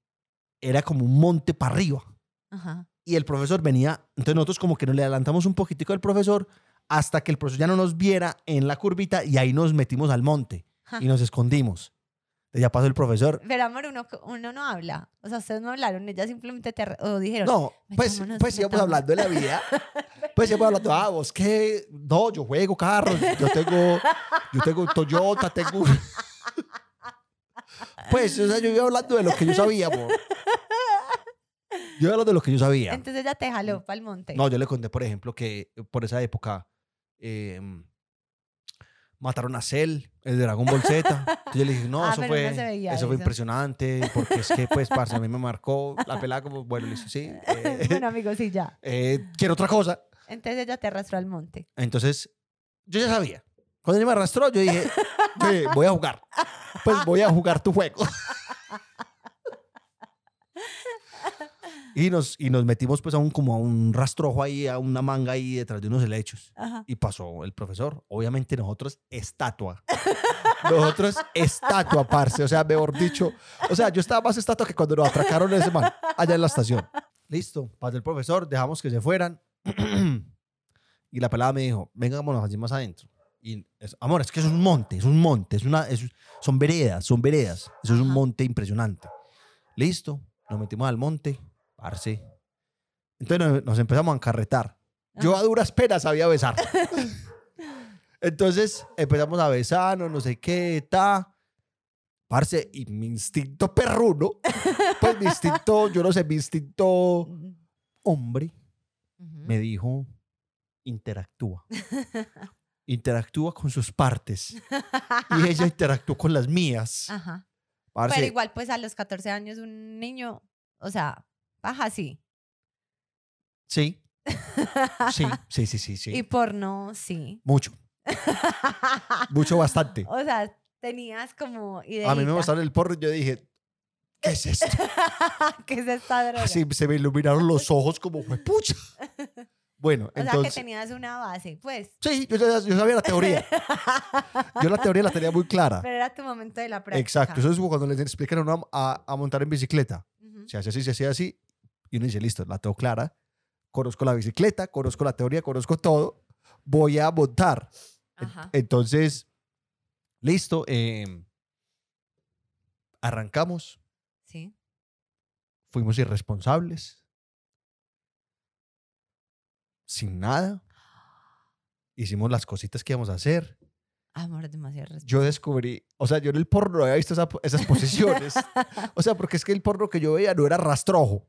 [0.60, 2.02] era como un monte para arriba
[2.50, 2.86] Ajá.
[3.04, 6.46] y el profesor venía, entonces nosotros como que nos le adelantamos un poquitico al profesor
[6.88, 10.10] hasta que el profesor ya no nos viera en la curvita y ahí nos metimos
[10.10, 10.66] al monte
[11.00, 11.92] y nos escondimos.
[12.46, 13.40] Entonces ya pasó el profesor.
[13.46, 15.08] Pero amor, uno, uno no habla.
[15.22, 17.46] O sea, ustedes no hablaron, ellas simplemente te o dijeron.
[17.46, 19.62] No, pues, pues íbamos hablando de la vida.
[20.36, 23.98] Pues íbamos hablando, ah, vos qué, no, yo juego carros, yo tengo,
[24.52, 25.84] yo tengo un Toyota, tengo
[28.10, 30.10] Pues, o sea, yo iba hablando de lo que yo sabía, amor.
[32.00, 32.92] Yo iba hablando de lo que yo sabía.
[32.94, 34.34] Entonces ella te jaló para el monte.
[34.34, 36.66] No, yo le conté, por ejemplo, que por esa época
[37.18, 37.60] eh,
[39.18, 41.08] mataron a Cell, el de Dragon Ball Z.
[41.28, 44.48] Entonces yo le dije, no, Ah, eso fue, no se eso fue impresionante, porque es
[44.48, 47.86] que, pues, parce, a mí me marcó la pelada como, bueno, le dije, sí, eh,
[47.88, 48.78] bueno, amigos, sí, ya.
[48.82, 50.00] eh, quiero otra cosa.
[50.30, 51.68] Entonces ella te arrastró al monte.
[51.76, 52.30] Entonces,
[52.86, 53.44] yo ya sabía.
[53.82, 54.88] Cuando ella me arrastró, yo dije,
[55.40, 56.22] yo dije, voy a jugar.
[56.84, 58.04] Pues voy a jugar tu juego.
[61.94, 65.02] Y nos, y nos metimos pues a un, como a un rastrojo ahí, a una
[65.02, 66.52] manga ahí detrás de unos helechos.
[66.54, 66.84] Ajá.
[66.86, 68.04] Y pasó el profesor.
[68.06, 69.82] Obviamente nosotros, estatua.
[70.62, 72.44] Nosotros, estatua, parce.
[72.44, 73.32] O sea, mejor dicho.
[73.68, 76.46] O sea, yo estaba más estatua que cuando nos atracaron ese man allá en la
[76.46, 76.88] estación.
[77.28, 79.40] Listo, pasó el profesor, dejamos que se fueran.
[81.10, 83.08] y la pelada me dijo, vengámonos allí más adentro.
[83.42, 86.08] Y, es- amor, es que es un monte, es un monte, es una, es-
[86.40, 87.70] son veredas, son veredas.
[87.82, 88.14] Eso es un Ajá.
[88.14, 89.08] monte impresionante.
[89.76, 91.38] Listo, nos metimos al monte,
[91.76, 92.22] parce.
[93.18, 94.76] Entonces nos, nos empezamos a encarretar.
[95.14, 96.54] Yo a duras penas sabía besar.
[98.20, 101.34] Entonces empezamos a besarnos, no sé qué, ta.
[102.28, 104.30] Parce, y mi instinto perruno,
[105.00, 106.86] pues mi instinto, yo no sé, mi instinto
[107.22, 107.56] Ujú.
[109.20, 110.06] Me dijo,
[110.84, 111.66] interactúa.
[112.86, 114.56] Interactúa con sus partes.
[115.30, 117.08] Y ella interactuó con las mías.
[117.08, 117.46] Ajá.
[117.92, 120.42] Parce, Pero igual, pues a los 14 años, un niño,
[120.78, 121.24] o sea,
[121.62, 122.20] baja así.
[123.68, 124.02] sí,
[125.12, 126.22] sí, sí, sí, sí, Y sí.
[126.24, 127.40] porno, sí.
[127.44, 127.72] Mucho,
[129.30, 130.04] mucho, bastante.
[130.08, 132.10] o sea, tenías como idea.
[132.10, 133.48] A mí me mostraron el porro y yo dije,
[134.20, 134.66] ¿qué es esto?
[135.66, 136.44] ¿Qué es esta droga?
[136.44, 138.74] Así se me iluminaron los ojos como pucha.
[139.78, 140.54] Bueno, o sea, que entonces.
[140.54, 141.90] tenías una base, pues.
[142.00, 143.46] Sí, yo, sabía la teoría.
[144.62, 145.80] Yo la teoría la tenía muy clara.
[145.80, 147.00] Pero era tu momento de la práctica.
[147.00, 147.40] Exacto.
[147.40, 150.06] Eso es como cuando les explican a a, a montar en bicicleta.
[150.46, 151.40] Se hace así, se hace así.
[151.88, 153.16] Y uno dice, listo, la tengo clara.
[153.70, 156.26] Conozco la bicicleta, conozco la teoría, conozco todo.
[156.64, 157.70] Voy a montar.
[158.16, 158.50] Ajá.
[158.52, 159.28] Entonces,
[160.20, 160.64] listo.
[160.66, 161.24] eh,
[163.00, 163.79] arrancamos.
[165.70, 167.04] Fuimos irresponsables.
[169.86, 170.62] Sin nada.
[171.96, 173.58] Hicimos las cositas que íbamos a hacer.
[174.12, 174.96] Amor, demasiado.
[175.04, 178.34] Yo descubrí, o sea, yo en el porno no había visto esa- esas posiciones.
[178.94, 181.28] O sea, porque es que el porno que yo veía no era rastrojo.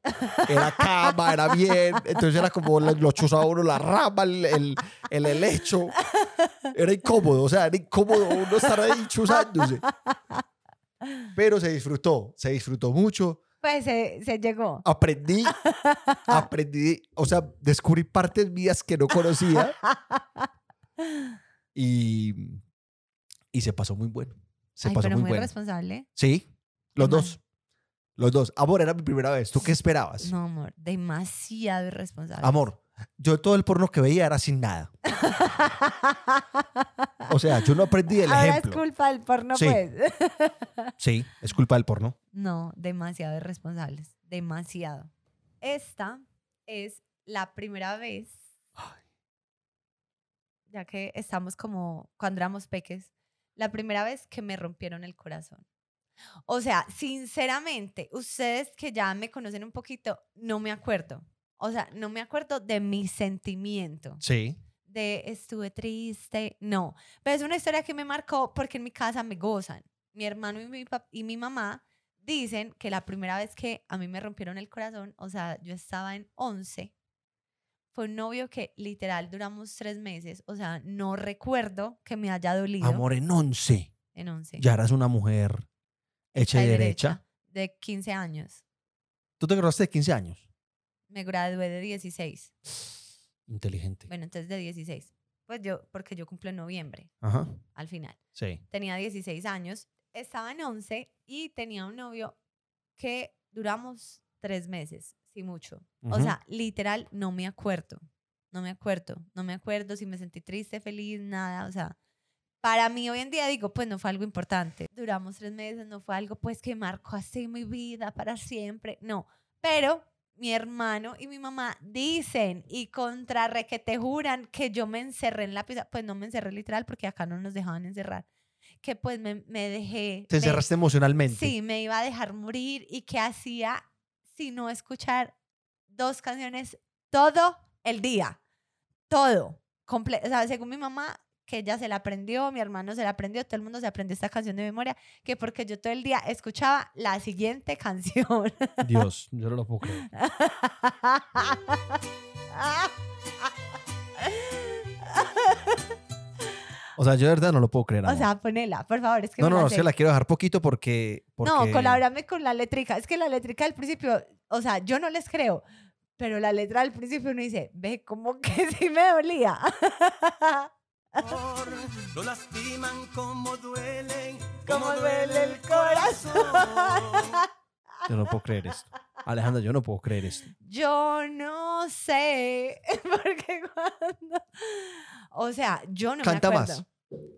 [0.50, 1.94] Era cama, era bien.
[2.06, 4.76] Entonces era como la- lo chuzaba uno la rama, el, el,
[5.12, 5.88] el helecho.
[6.76, 9.80] Era incómodo, o sea, era incómodo uno estar ahí chuzándose.
[11.36, 13.42] Pero se disfrutó, se disfrutó mucho.
[13.62, 14.82] Pues se, se llegó.
[14.86, 15.44] Aprendí,
[16.28, 19.72] aprendí, o sea, descubrí partes mías que no conocía.
[21.74, 22.36] Y,
[23.52, 24.36] y se pasó muy bueno.
[24.74, 25.42] Se Ay, pasó pero muy muy bueno.
[25.42, 26.08] responsable.
[26.14, 26.54] Sí,
[26.96, 27.42] los dos.
[28.16, 28.54] Los dos.
[28.56, 29.52] Amor, era mi primera vez.
[29.52, 30.32] ¿Tú qué esperabas?
[30.32, 32.46] No, amor, demasiado irresponsable.
[32.46, 32.81] Amor,
[33.18, 34.92] yo todo el porno que veía era sin nada.
[37.32, 38.72] O sea, yo no aprendí el Ahora ejemplo.
[38.72, 39.66] es culpa del porno, Sí.
[39.66, 39.92] pues.
[40.98, 42.18] Sí, es culpa del porno.
[42.32, 44.16] No, demasiado irresponsables.
[44.24, 45.12] Demasiado.
[45.62, 46.20] Esta
[46.66, 48.30] es la primera vez,
[50.68, 53.12] ya que estamos como cuando éramos peques,
[53.56, 55.66] la primera vez que me rompieron el corazón.
[56.46, 61.24] O sea, sinceramente, ustedes que ya me conocen un poquito, no me acuerdo.
[61.62, 64.58] O sea, no me acuerdo de mi sentimiento Sí.
[64.86, 66.96] de estuve triste, no.
[67.24, 69.84] Pero es una historia que me marcó porque en mi casa me gozan.
[70.14, 71.84] mi hermano y mi, y mi mamá
[72.20, 75.74] dicen que la primera vez que a mí me rompieron el corazón, o sea, yo
[75.74, 76.94] estaba en 11,
[77.94, 82.54] fue un novio que literal duramos tres meses, o sea, no recuerdo que me haya
[82.56, 83.94] dolido Amor en once.
[84.14, 84.60] en 11.
[84.60, 85.70] Ya eras una mujer
[86.34, 87.26] hecha y derecha.
[87.48, 88.66] De 15 años.
[89.38, 90.51] ¿Tú te graduaste de 15 años?
[91.12, 92.54] Me gradué de 16.
[93.48, 94.08] Inteligente.
[94.08, 95.14] Bueno, entonces de 16.
[95.46, 97.48] Pues yo, porque yo cumplo en noviembre, Ajá.
[97.74, 98.18] al final.
[98.32, 98.62] Sí.
[98.70, 102.38] Tenía 16 años, estaba en 11 y tenía un novio
[102.98, 105.86] que duramos tres meses, si mucho.
[106.04, 106.24] O Ujú.
[106.24, 108.00] sea, literal, no me acuerdo.
[108.52, 109.16] No me acuerdo.
[109.34, 111.66] No me acuerdo si me sentí triste, feliz, nada.
[111.68, 111.98] O sea,
[112.62, 114.88] para mí hoy en día digo, pues no fue algo importante.
[114.94, 118.98] Duramos tres meses, no fue algo pues que marcó así mi vida para siempre.
[119.02, 119.28] No.
[119.62, 120.04] Pero
[120.42, 125.44] mi hermano y mi mamá dicen y contrarre que te juran que yo me encerré
[125.44, 125.88] en la pieza.
[125.92, 128.26] Pues no me encerré literal porque acá no nos dejaban encerrar.
[128.82, 130.26] Que pues me, me dejé.
[130.28, 131.38] Te me- encerraste emocionalmente.
[131.38, 133.84] Sí, me iba a dejar morir y que hacía
[134.36, 135.38] sino escuchar
[135.88, 136.80] dos canciones
[137.12, 138.42] todo el día.
[139.08, 139.62] Todo.
[139.86, 143.10] Comple o sea, según mi mamá, que ella se la aprendió, mi hermano se la
[143.10, 146.04] aprendió, todo el mundo se aprendió esta canción de memoria, que porque yo todo el
[146.04, 148.52] día escuchaba la siguiente canción.
[148.88, 150.10] Dios, yo no lo puedo creer.
[156.98, 158.06] O sea, yo de verdad no lo puedo creer.
[158.06, 160.28] o sea, ponela, por favor, es que no, no, no, es que la quiero dejar
[160.28, 161.26] poquito porque.
[161.34, 161.52] porque...
[161.52, 162.96] No, colabórame con la letrica.
[162.96, 165.64] Es que la letrica al principio, o sea, yo no les creo,
[166.16, 169.58] pero la letra al principio uno dice, ve, como que sí me dolía.
[172.16, 176.34] Lo lastiman como duelen, Como duele el corazón.
[178.10, 178.90] Yo no puedo creer esto.
[179.26, 180.50] Alejandra, yo no puedo creer esto.
[180.68, 184.44] Yo no sé, porque cuando...
[185.32, 186.84] O sea, yo no Canta me más.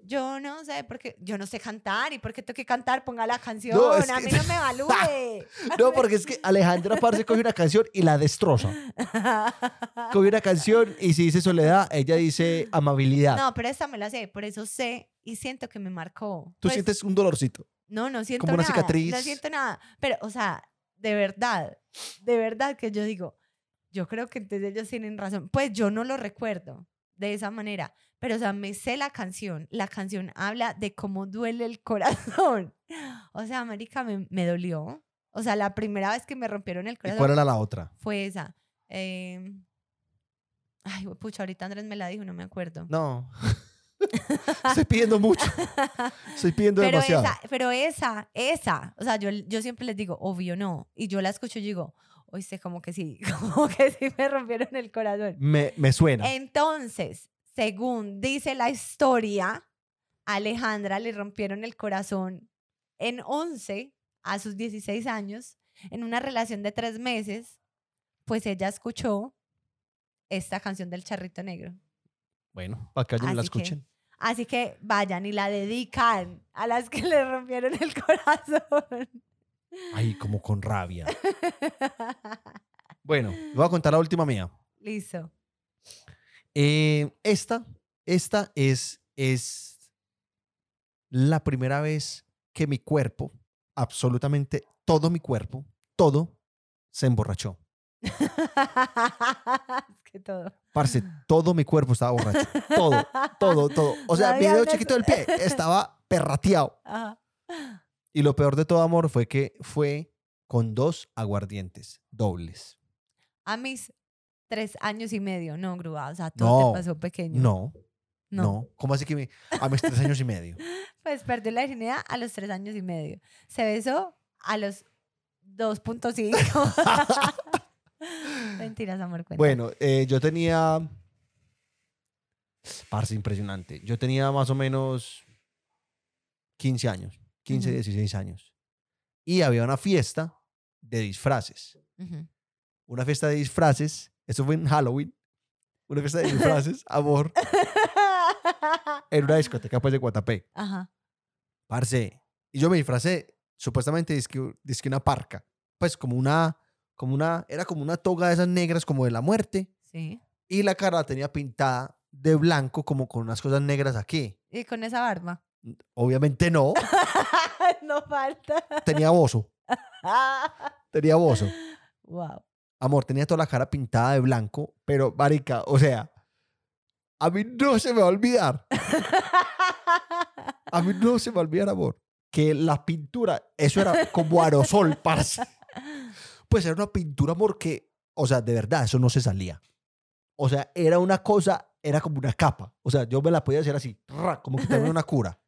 [0.05, 3.39] Yo no sé, porque yo no sé cantar y porque tengo que cantar, ponga la
[3.39, 5.45] canción, No, a que- mí no me evalúe.
[5.79, 8.71] No, porque es que Alejandra Parce coge una canción y la destroza.
[10.11, 13.37] Coge una canción y si dice soledad, ella dice amabilidad.
[13.37, 16.53] no, pero esta me la sé, por eso sé y siento que me marcó.
[16.59, 17.67] Tú Pues, sientes un dolorcito.
[17.87, 18.73] No, no siento como una nada.
[18.75, 19.11] cicatriz.
[19.11, 19.79] No siento nada.
[19.99, 20.63] Pero, o sea,
[20.97, 21.77] de verdad,
[22.21, 23.37] de verdad que yo digo,
[23.91, 25.49] yo creo que entonces ellos tienen razón.
[25.49, 27.93] Pues yo no lo recuerdo de esa manera.
[28.23, 29.67] Pero, o sea, me sé la canción.
[29.69, 32.73] La canción habla de cómo duele el corazón.
[33.33, 35.03] O sea, América me, me dolió.
[35.31, 37.91] O sea, la primera vez que me rompieron el ¿Y corazón cuál era la otra?
[37.97, 38.55] fue esa.
[38.87, 39.51] Eh,
[40.83, 42.85] Ay, pucha, ahorita Andrés me la dijo, no me acuerdo.
[42.89, 43.29] No.
[44.69, 45.45] Estoy pidiendo mucho.
[46.35, 47.23] Estoy pidiendo Pero demasiado.
[47.25, 50.89] esa, pero esa, esa, o sea, yo, yo siempre les digo, obvio no.
[50.95, 51.95] Y yo la escucho y digo,
[52.27, 53.19] oíste, como que sí,
[53.53, 55.35] como que sí me rompieron el corazón.
[55.39, 56.33] Me, me suena.
[56.35, 59.67] Entonces, según dice la historia,
[60.25, 62.49] a Alejandra le rompieron el corazón
[62.99, 65.57] en 11, a sus 16 años,
[65.91, 67.59] en una relación de tres meses,
[68.25, 69.35] pues ella escuchó
[70.29, 71.73] esta canción del charrito negro.
[72.53, 73.85] Bueno, para que ellos la que- escuchen.
[74.19, 79.09] Así que vayan y la dedican a las que le rompieron el corazón.
[79.93, 81.05] Ay, como con rabia.
[83.05, 84.49] Bueno, voy a contar la última mía.
[84.79, 85.29] Listo.
[86.55, 87.65] Eh, esta,
[88.05, 89.91] esta es, es
[91.09, 93.31] la primera vez que mi cuerpo,
[93.75, 96.37] absolutamente todo mi cuerpo, todo
[96.91, 97.57] se emborrachó.
[98.01, 98.11] es
[100.03, 100.53] que todo.
[100.71, 102.47] Parce, todo mi cuerpo estaba borracho.
[102.75, 103.07] Todo,
[103.39, 103.95] todo, todo.
[104.07, 106.79] O sea, mi dedo chiquito del pie estaba perrateado.
[106.83, 107.19] Ajá.
[108.15, 110.13] Y lo peor de todo, amor, fue que fue
[110.45, 112.77] con dos aguardientes dobles.
[113.43, 113.91] A mis
[114.53, 115.57] tres años y medio.
[115.57, 116.09] No, grúa.
[116.09, 117.39] O sea, todo No, te pasó pequeño.
[117.41, 117.73] No,
[118.29, 118.43] No.
[118.43, 118.67] no.
[118.75, 120.55] ¿Cómo así que me- a mis tres años y medio?
[121.03, 123.19] Pues perdió la virginidad a los tres años y medio.
[123.47, 124.85] Se besó a los
[125.43, 126.31] 2.5.
[128.57, 129.25] Mentiras, amor.
[129.25, 129.37] Cuenta.
[129.37, 130.79] Bueno, eh, yo tenía.
[132.89, 133.81] Parce, impresionante.
[133.83, 135.25] Yo tenía más o menos
[136.55, 137.73] 15 años, 15, Ujú.
[137.75, 138.53] 16 años.
[139.25, 140.39] Y había una fiesta
[140.79, 141.77] de disfraces.
[142.85, 144.12] Una fiesta de disfraces.
[144.27, 145.13] Eso fue en Halloween.
[145.87, 147.31] Una fiesta de disfraces, amor,
[149.11, 150.49] en una discoteca pues de Guatapé.
[150.53, 150.91] Ajá.
[151.67, 152.21] Parce.
[152.51, 155.45] Y yo me disfracé, supuestamente, dizque, dizque una parca.
[155.77, 156.57] Pues como una,
[156.95, 159.73] como una, era como una toga de esas negras como de la muerte.
[159.85, 160.21] Sí.
[160.47, 164.39] Y la cara la tenía pintada de blanco como con unas cosas negras aquí.
[164.51, 165.43] Y con esa barba.
[165.93, 166.73] Obviamente no,
[167.81, 168.55] no falta.
[168.85, 169.49] tenía bozo,
[170.91, 171.47] tenía bozo.
[172.03, 172.43] wow.
[172.83, 176.11] Amor, tenía toda la cara pintada de blanco, pero marica, o sea,
[177.17, 178.67] a mí no se me va a olvidar.
[180.69, 181.97] A mí no se me va a olvidar, amor.
[182.29, 185.43] que la pintura, eso era como aerosol, parce.
[186.49, 189.61] Pues era una pintura porque, o sea, de verdad, eso no se salía.
[190.35, 192.73] O sea, era una cosa, era como una capa.
[192.81, 193.97] O sea, yo me la podía hacer así,
[194.43, 195.39] como que tenía una cura.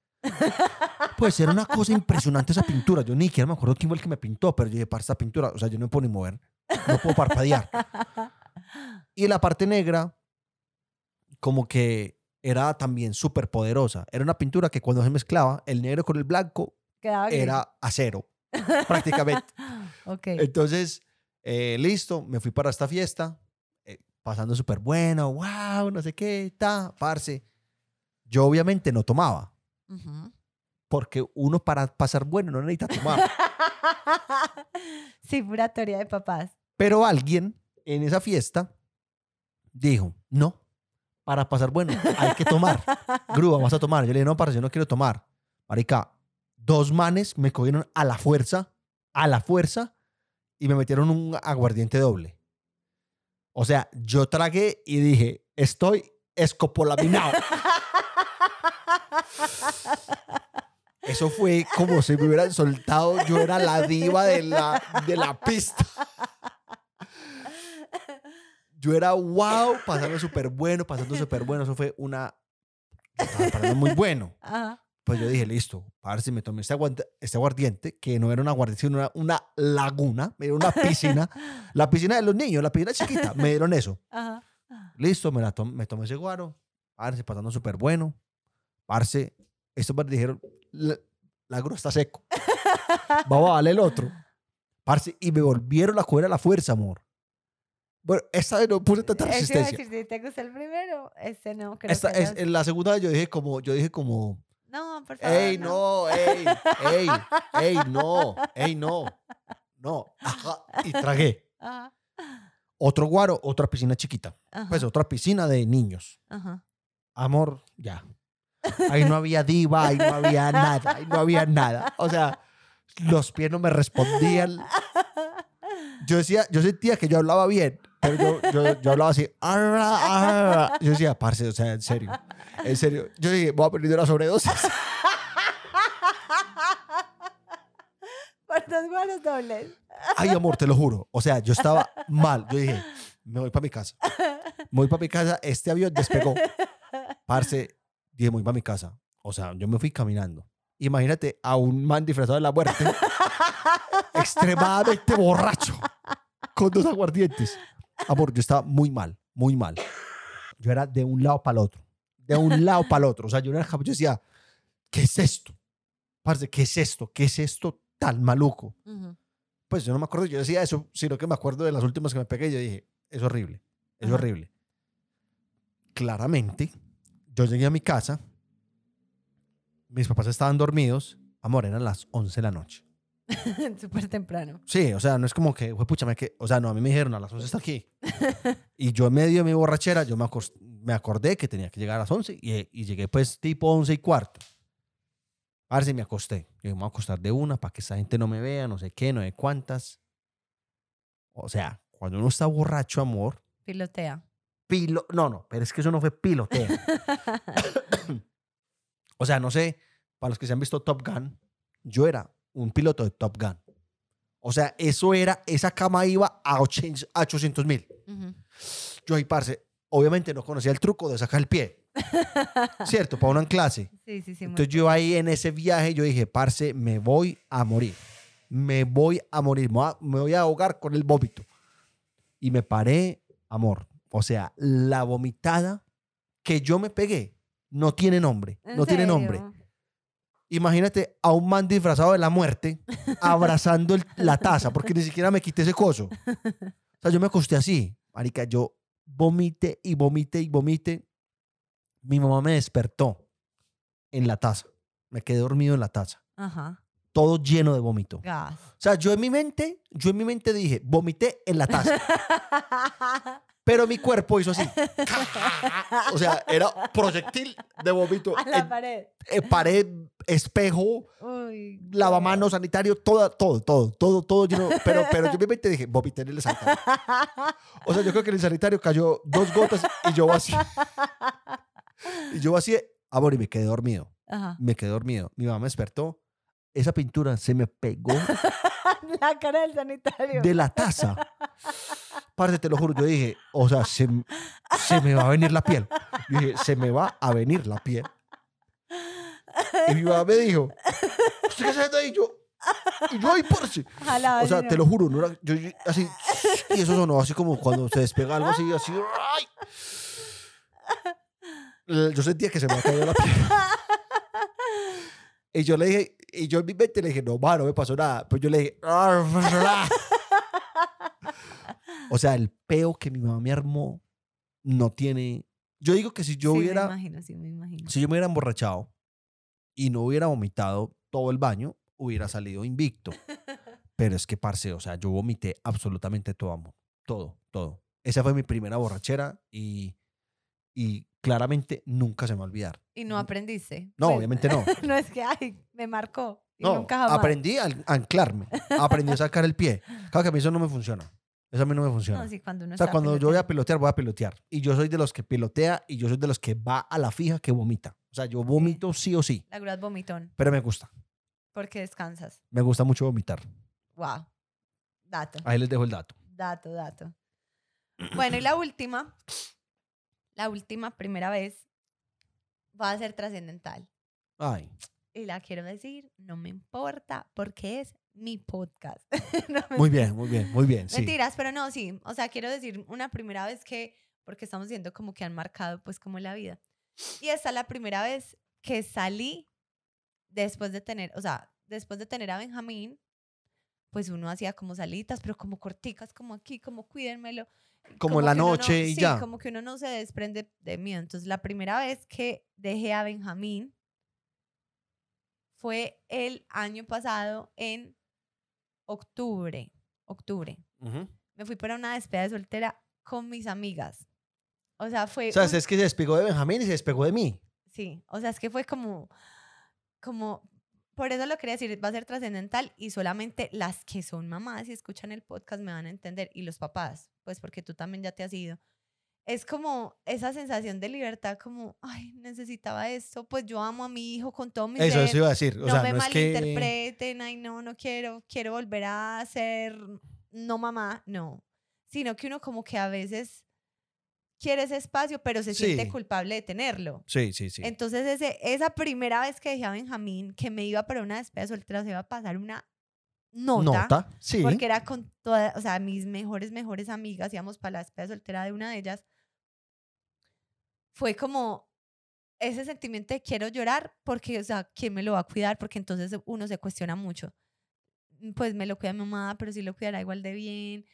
[1.17, 3.01] Pues era una cosa impresionante esa pintura.
[3.01, 5.01] Yo ni siquiera me acuerdo quién fue el que me pintó, pero yo dije, para
[5.01, 6.39] esta pintura, o sea, yo no me puedo ni mover,
[6.87, 7.69] no puedo parpadear.
[9.13, 10.17] Y la parte negra,
[11.39, 14.05] como que era también súper poderosa.
[14.11, 18.29] Era una pintura que cuando se mezclaba, el negro con el blanco Quedaba era acero,
[18.87, 19.45] prácticamente.
[20.07, 20.27] Ok.
[20.27, 21.01] Entonces,
[21.41, 23.39] eh, listo, me fui para esta fiesta,
[23.83, 27.43] eh, pasando súper bueno, wow, no sé qué, ta, parce.
[28.25, 29.51] Yo obviamente no tomaba,
[29.89, 30.31] Ujú.
[30.87, 33.19] Porque uno para pasar bueno no necesita tomar.
[35.27, 36.51] sí, pura teoría de papás.
[36.77, 38.71] Pero alguien en esa fiesta
[39.71, 40.61] dijo, no,
[41.23, 42.83] para pasar bueno hay que tomar.
[43.29, 44.05] Grúa, vas a tomar.
[44.05, 45.25] Yo le dije, no, parce, yo no quiero tomar.
[45.67, 46.11] Marica,
[46.55, 48.71] dos manes me cogieron a la fuerza,
[49.13, 49.95] a la fuerza,
[50.59, 52.37] y me metieron un aguardiente doble.
[53.53, 57.33] O sea, yo tragué y dije, estoy escopolaminado.
[61.07, 63.23] Eso fue como si me hubieran soltado.
[63.25, 65.85] Yo era la diva de la, de la pista.
[68.79, 71.63] Yo era wow, pasando súper bueno, pasando súper bueno.
[71.63, 72.33] Eso fue una.
[73.17, 74.35] estaba pasando muy bueno.
[74.41, 74.81] Ajá.
[75.03, 76.75] Pues yo dije, listo, parce, me tomé este,
[77.19, 81.29] este aguardiente, que no era un aguardiente, sino era una laguna, era una piscina.
[81.75, 83.35] la piscina de los niños, la piscina chiquita.
[83.35, 83.99] Me dieron eso.
[84.09, 84.43] Ajá.
[84.97, 86.55] Listo, me, la tom- me tomé ese guaro.
[86.95, 88.15] Parce, pasando súper bueno.
[88.87, 89.35] Parce,
[89.75, 90.41] estos me dijeron,
[90.75, 90.97] la,
[91.47, 92.23] la grúa está seco.
[93.29, 94.11] Vamos a darle el otro.
[94.83, 97.01] Parce, y me volvieron a coger a la fuerza, amor.
[98.03, 99.75] Bueno, esta vez no puse tanta resistencia.
[99.77, 102.39] decir, te gusta el primero, este no, creo Esta, que es, no.
[102.39, 105.35] en la segunda vez yo dije como, yo dije como, No, por favor.
[105.35, 106.45] ey, no, ey,
[106.91, 107.07] ey,
[107.61, 109.05] ey, no, ey, no,
[109.79, 111.49] no, ajá, y tragué.
[111.57, 111.91] Ajá.
[112.77, 114.69] Otro guaro, otra piscina chiquita, Ajá.
[114.69, 116.19] pues otra piscina de niños.
[116.29, 116.63] Ajá.
[117.15, 118.05] amor, ya.
[118.89, 121.93] Ahí no había diva, ahí no había nada, ahí no había nada.
[121.97, 122.39] O sea,
[122.99, 124.57] los pies no me respondían.
[126.07, 129.29] Yo decía, yo sentía que yo hablaba bien, pero yo, yo, yo hablaba así.
[129.41, 130.71] "Arra, arra".
[130.79, 132.11] Yo decía, parce, o sea, en serio,
[132.63, 133.09] en serio.
[133.17, 134.51] Yo dije, voy a perder una sobredosis.
[138.45, 139.67] Por dos dobles.
[140.17, 141.07] Ay, amor, te lo juro.
[141.11, 142.45] O sea, yo estaba mal.
[142.51, 142.83] Yo dije,
[143.23, 143.95] me voy para mi casa.
[144.71, 145.39] Me voy para mi casa.
[145.41, 146.35] Este avión despegó.
[147.25, 147.75] Parce,
[148.15, 148.97] dije, voy para mi casa.
[149.21, 150.45] O sea, yo me fui caminando.
[150.77, 152.83] Imagínate a un man disfrazado de la muerte,
[154.13, 155.79] extremadamente borracho,
[156.53, 157.57] con dos aguardientes.
[158.07, 159.75] Amor, yo estaba muy mal, muy mal.
[160.59, 161.81] Yo era de un lado para el otro,
[162.17, 163.27] de un lado para el otro.
[163.27, 164.21] O sea, yo, era, yo decía,
[164.89, 165.57] ¿qué es esto?
[166.21, 167.11] Parce, ¿qué es esto?
[167.13, 168.75] ¿Qué es esto tan maluco?
[168.85, 169.15] Ujú.
[169.67, 172.13] Pues yo no me acuerdo, yo decía eso, sino que me acuerdo de las últimas
[172.13, 173.61] que me pegué y yo dije, es horrible,
[173.99, 174.15] es Ajá.
[174.15, 174.51] horrible.
[175.93, 176.71] Claramente,
[177.35, 178.19] yo llegué a mi casa,
[179.89, 182.83] mis papás estaban dormidos, amor, eran las 11 de la noche.
[183.79, 184.61] Súper temprano.
[184.65, 186.73] Sí, o sea, no es como que, "Jue pucha, me que, o sea, no, a
[186.73, 187.87] mí me dijeron, a las 11 está aquí.
[188.77, 191.79] y yo en medio de mi borrachera, yo me, acos- me acordé que tenía que
[191.79, 194.39] llegar a las 11 y, y llegué pues tipo 11 y cuarto.
[195.69, 196.47] A ver si me acosté.
[196.61, 198.77] Yo me voy a acostar de una para que esa gente no me vea, no
[198.77, 199.99] sé qué, no sé cuántas.
[201.33, 204.23] O sea, cuando uno está borracho, amor, Pilotea.
[204.67, 206.67] Pilo, no, no, pero es que eso no fue piloteo.
[209.17, 209.77] o sea, no sé,
[210.19, 211.39] para los que se han visto Top Gun,
[211.83, 213.57] yo era un piloto de Top Gun.
[214.39, 217.87] O sea, eso era, esa cama iba a 800 mil.
[218.07, 218.33] Ujú.
[219.07, 221.83] Yo ahí, parce, obviamente no conocía el truco de sacar el pie.
[222.85, 223.17] ¿Cierto?
[223.17, 223.89] Para uno en clase.
[224.05, 224.43] Sí, sí, sí.
[224.43, 227.95] Entonces yo ahí en ese viaje, yo dije, parce, me voy a morir.
[228.49, 229.69] Me voy a morir.
[229.69, 231.43] Me voy a, me voy a ahogar con el vómito.
[232.39, 233.87] Y me paré, amor.
[234.17, 235.83] O sea, la vomitada
[236.41, 237.35] que yo me pegué
[237.69, 238.61] no tiene nombre.
[238.63, 239.43] ¿En No tiene nombre.
[240.47, 242.79] Imagínate a un man disfrazado de la muerte
[243.21, 246.05] abrazando el- la taza, porque ni siquiera me quité ese coso.
[246.05, 247.93] O sea, yo me acosté así.
[248.13, 248.73] Marica, yo
[249.05, 251.05] vomité y vomité y vomité.
[252.01, 253.27] Mi mamá me despertó
[254.11, 254.67] en la taza.
[255.09, 256.23] Me quedé dormido en la taza.
[256.37, 256.81] Ajá.
[257.11, 258.21] Todo lleno de vómito.
[258.23, 258.53] Gas.
[258.53, 261.99] O sea, yo en mi mente, yo en mi mente dije, vomité en la taza.
[263.65, 264.61] Pero mi cuerpo hizo así.
[266.13, 268.37] O sea, era proyectil de vómito.
[268.37, 269.05] A la en- pared.
[269.27, 269.87] eh, pared,
[270.27, 271.79] espejo, Uy.
[271.91, 274.69] lavamanos, sanitario, todo, todo, todo, todo, todo lleno.
[274.83, 276.79] Pero, pero yo mente dije, vomité en el sanitario.
[277.85, 280.53] O sea, yo creo que en el sanitario cayó dos gotas y yo así.
[282.33, 282.77] Y yo así,
[283.09, 284.11] amor, y me quedé dormido.
[284.27, 284.55] Ajá.
[284.59, 285.31] Me quedé dormido.
[285.35, 286.19] Mi mamá me despertó.
[286.73, 288.13] esa pintura se me pegó
[289.21, 290.41] La cara del sanitario.
[290.41, 291.15] de la taza.
[292.35, 294.07] Parce, te lo juro, yo dije, o sea, se,
[294.77, 295.87] se me va a venir la piel.
[296.29, 298.03] Yo dije, se me va a venir la piel.
[299.87, 300.69] Y mi mamá me dijo,
[301.47, 302.11] ¿usted qué está haciendo ahí?
[302.11, 302.29] Yo,
[303.11, 303.85] y yo ahí, parce.
[304.01, 306.05] Ojalá, O sea, te lo juro, no era, yo, yo- así,
[306.71, 308.91] y eso sonó así como cuando se despega algo así, así,
[309.37, 309.47] ¡ay!
[312.13, 313.31] Yo sentía que se me había caído la piel.
[315.53, 317.73] Y yo le dije, y yo en mi mente le dije, no, ma, no me
[317.73, 318.27] pasó nada.
[318.27, 319.87] Pues yo le dije, "Ah,
[322.09, 324.01] o sea, el peo que mi mamá me armó
[324.63, 325.45] no tiene.
[325.79, 327.89] Yo digo que si yo sí, hubiera, Me imagino, sí, me imagino.
[327.89, 328.91] si yo me hubiera emborrachado
[329.75, 333.11] y no hubiera vomitado todo el baño, hubiera salido invicto.
[333.97, 336.73] Pero es que, parce, o sea, yo vomité absolutamente todo, amor.
[337.05, 337.81] Todo, todo.
[338.03, 339.95] Esa fue mi primera borrachera y,
[340.75, 342.81] y claramente nunca se me va a olvidar.
[342.93, 343.93] Y no aprendiste.
[343.97, 344.63] No, Pues, obviamente no.
[344.87, 346.43] no es que, ay, me marcó.
[346.57, 347.17] Y No, nunca jamás.
[347.19, 348.47] aprendí a a anclarme.
[348.79, 349.81] Aprendí a sacar el pie.
[350.11, 351.09] Claro que a mí eso no me funciona.
[351.51, 352.23] Eso a mí no me funciona.
[352.23, 354.35] No, sí, cuando uno o sea, cuando yo voy a pilotear, voy a pilotear.
[354.49, 356.97] Y yo soy de los que pilotea y yo soy de los que va a
[356.97, 357.95] la fija que vomita.
[358.11, 360.31] O sea, yo vomito sí o sí, La es vomitón.
[360.35, 360.91] pero me gusta.
[361.53, 362.41] Porque descansas.
[362.49, 363.41] Me gusta mucho vomitar.
[363.95, 364.25] Wow.
[365.05, 365.39] Dato.
[365.45, 366.15] Ahí les dejo el dato.
[366.27, 367.13] Dato, dato.
[368.15, 369.15] Bueno, y la última.
[370.37, 371.65] La última, primera vez,
[372.79, 373.87] va a ser trascendental.
[374.37, 374.69] Ay,
[375.13, 379.05] Y la quiero decir, no me importa, porque es mi podcast.
[379.49, 380.89] No, muy bien, muy bien, muy bien.
[380.89, 380.97] Sí.
[380.97, 381.99] Mentiras, pero no, sí.
[382.03, 385.81] O sea, quiero decir una primera vez que, porque estamos viendo como que han marcado
[385.83, 386.59] pues como la vida.
[387.21, 389.47] Y esta es la primera vez que salí
[390.29, 392.99] después de tener, o sea, después de tener a Benjamín,
[393.91, 397.47] pues uno hacía como salitas, pero como corticas, como aquí, como cuídenmelo.
[397.99, 399.19] Como en la uno no- noche y sí, ya.
[399.19, 400.93] como que uno no se desprende de mí.
[400.95, 403.73] Entonces, la primera vez que dejé a Benjamín
[405.57, 407.95] fue el año pasado en
[408.85, 409.71] octubre.
[410.05, 410.57] Octubre.
[411.35, 414.07] Me fui para una despedida de soltera con mis amigas.
[414.77, 415.29] O sea, fue.
[415.29, 417.39] O sea, un- es que se despegó de Benjamín y se despegó de mí.
[417.71, 419.09] Sí, o sea, es que fue como,
[420.01, 420.41] como,
[420.93, 424.67] por eso lo quería decir, va a ser trascendental y solamente las que son mamás
[424.69, 428.03] y escuchan el podcast me van a entender y los papás, pues porque tú también
[428.03, 428.59] ya te has ido.
[429.25, 434.15] Es como esa sensación de libertad, como, ay, necesitaba esto, pues yo amo a mi
[434.15, 435.03] hijo con todo mi Eso, ser.
[435.05, 435.57] eso iba a decir.
[435.57, 436.31] O no sea, me no es que...
[436.33, 439.75] malinterpreten, ay, no, no quiero, quiero volver a ser
[440.31, 441.43] no mamá, no.
[441.87, 443.45] Sino que uno como que a veces
[444.39, 447.03] quiere ese espacio, pero se siente culpable de tenerlo.
[447.07, 447.61] Sí, sí, sí.
[447.63, 451.47] Entonces, ese, esa primera vez que dejé a Benjamín, que me iba para una despedida
[451.47, 452.67] soltera, se iba a pasar una
[453.31, 453.81] nota.
[453.81, 454.41] Nota, sí.
[454.41, 458.43] Porque era con todas, o sea, mis mejores, mejores amigas, íbamos para la despedida soltera
[458.43, 459.03] de una de ellas.
[460.95, 461.69] Fue como
[462.39, 465.57] ese sentimiento de quiero llorar porque, o sea, ¿quién me lo va a cuidar?
[465.57, 467.33] Porque entonces uno se cuestiona mucho.
[468.19, 470.85] Mm, Pues me lo cuida mi mamá, pero si lo cuidará igual de bien.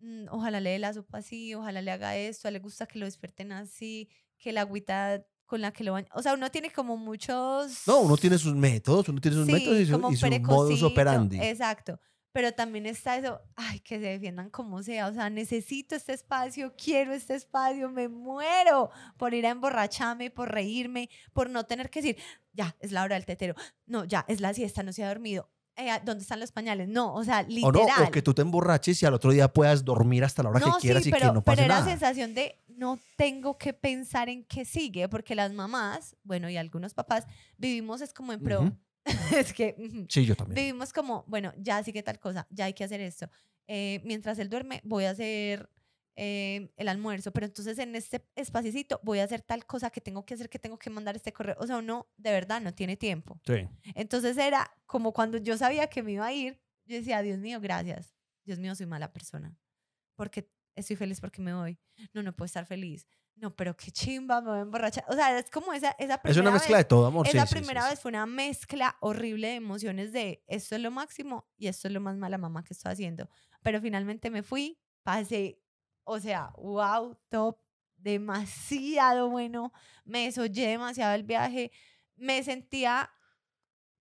[0.00, 2.86] Mm, Ojalá le dé la sopa así, ojalá le haga esto, a él le gusta
[2.86, 6.08] que lo despierten así, que la agüita con la que lo bañan.
[6.14, 7.86] O sea, uno tiene como muchos...
[7.86, 10.82] No, uno tiene sus métodos, uno tiene sus métodos y, su, y un su modus
[10.82, 11.38] operandi.
[11.38, 12.00] Exacto.
[12.32, 15.06] Pero también está eso, ay, que se defiendan como sea.
[15.08, 20.50] O sea, necesito este espacio, quiero este espacio, me muero por ir a emborracharme, por
[20.50, 22.16] reírme, por no tener que decir,
[22.52, 23.54] ya, es la hora del tetero.
[23.86, 25.50] No, ya, es la siesta, no se ha dormido.
[25.76, 26.86] Eh, ¿Dónde están los pañales?
[26.88, 27.72] No, o sea, O literal.
[27.98, 30.60] no, o que tú te emborraches y al otro día puedas dormir hasta la hora
[30.60, 31.86] No, que quieras sí, y pero, que no pero pase era nada.
[31.86, 36.58] la sensación de no tengo que pensar en qué sigue, porque las mamás, bueno, y
[36.58, 37.26] algunos papás,
[37.56, 38.70] vivimos es como en pro.
[39.36, 39.76] es que
[40.08, 40.54] Sí, yo también.
[40.54, 43.28] vivimos como, bueno, ya sigue tal cosa, ya hay que hacer esto.
[43.66, 45.68] Eh, mientras él duerme, voy a hacer
[46.16, 50.24] eh, el almuerzo, pero entonces en este espacito voy a hacer tal cosa que tengo
[50.26, 51.56] que hacer, que tengo que mandar este correo.
[51.58, 53.40] O sea, uno de verdad no tiene tiempo.
[53.46, 53.66] Sí.
[53.94, 57.60] Entonces era como cuando yo sabía que me iba a ir, yo decía, Dios mío,
[57.60, 58.14] gracias.
[58.44, 59.56] Dios mío, soy mala persona.
[60.16, 61.78] Porque estoy feliz porque me voy.
[62.12, 63.06] No, no puedo estar feliz.
[63.36, 65.04] No, pero qué chimba, me voy a emborrachar.
[65.08, 67.26] O sea, es como esa, esa primera Es una mezcla vez, de todo, amor.
[67.26, 67.90] Esa sí, primera sí.
[67.90, 71.94] vez fue una mezcla horrible de emociones de esto es lo máximo y esto es
[71.94, 73.28] lo más mala mamá que estoy haciendo.
[73.62, 75.60] Pero finalmente me fui, pasé,
[76.04, 77.58] o sea, wow, top,
[77.96, 79.72] demasiado bueno.
[80.04, 81.72] Me desollé demasiado el viaje.
[82.16, 83.10] Me sentía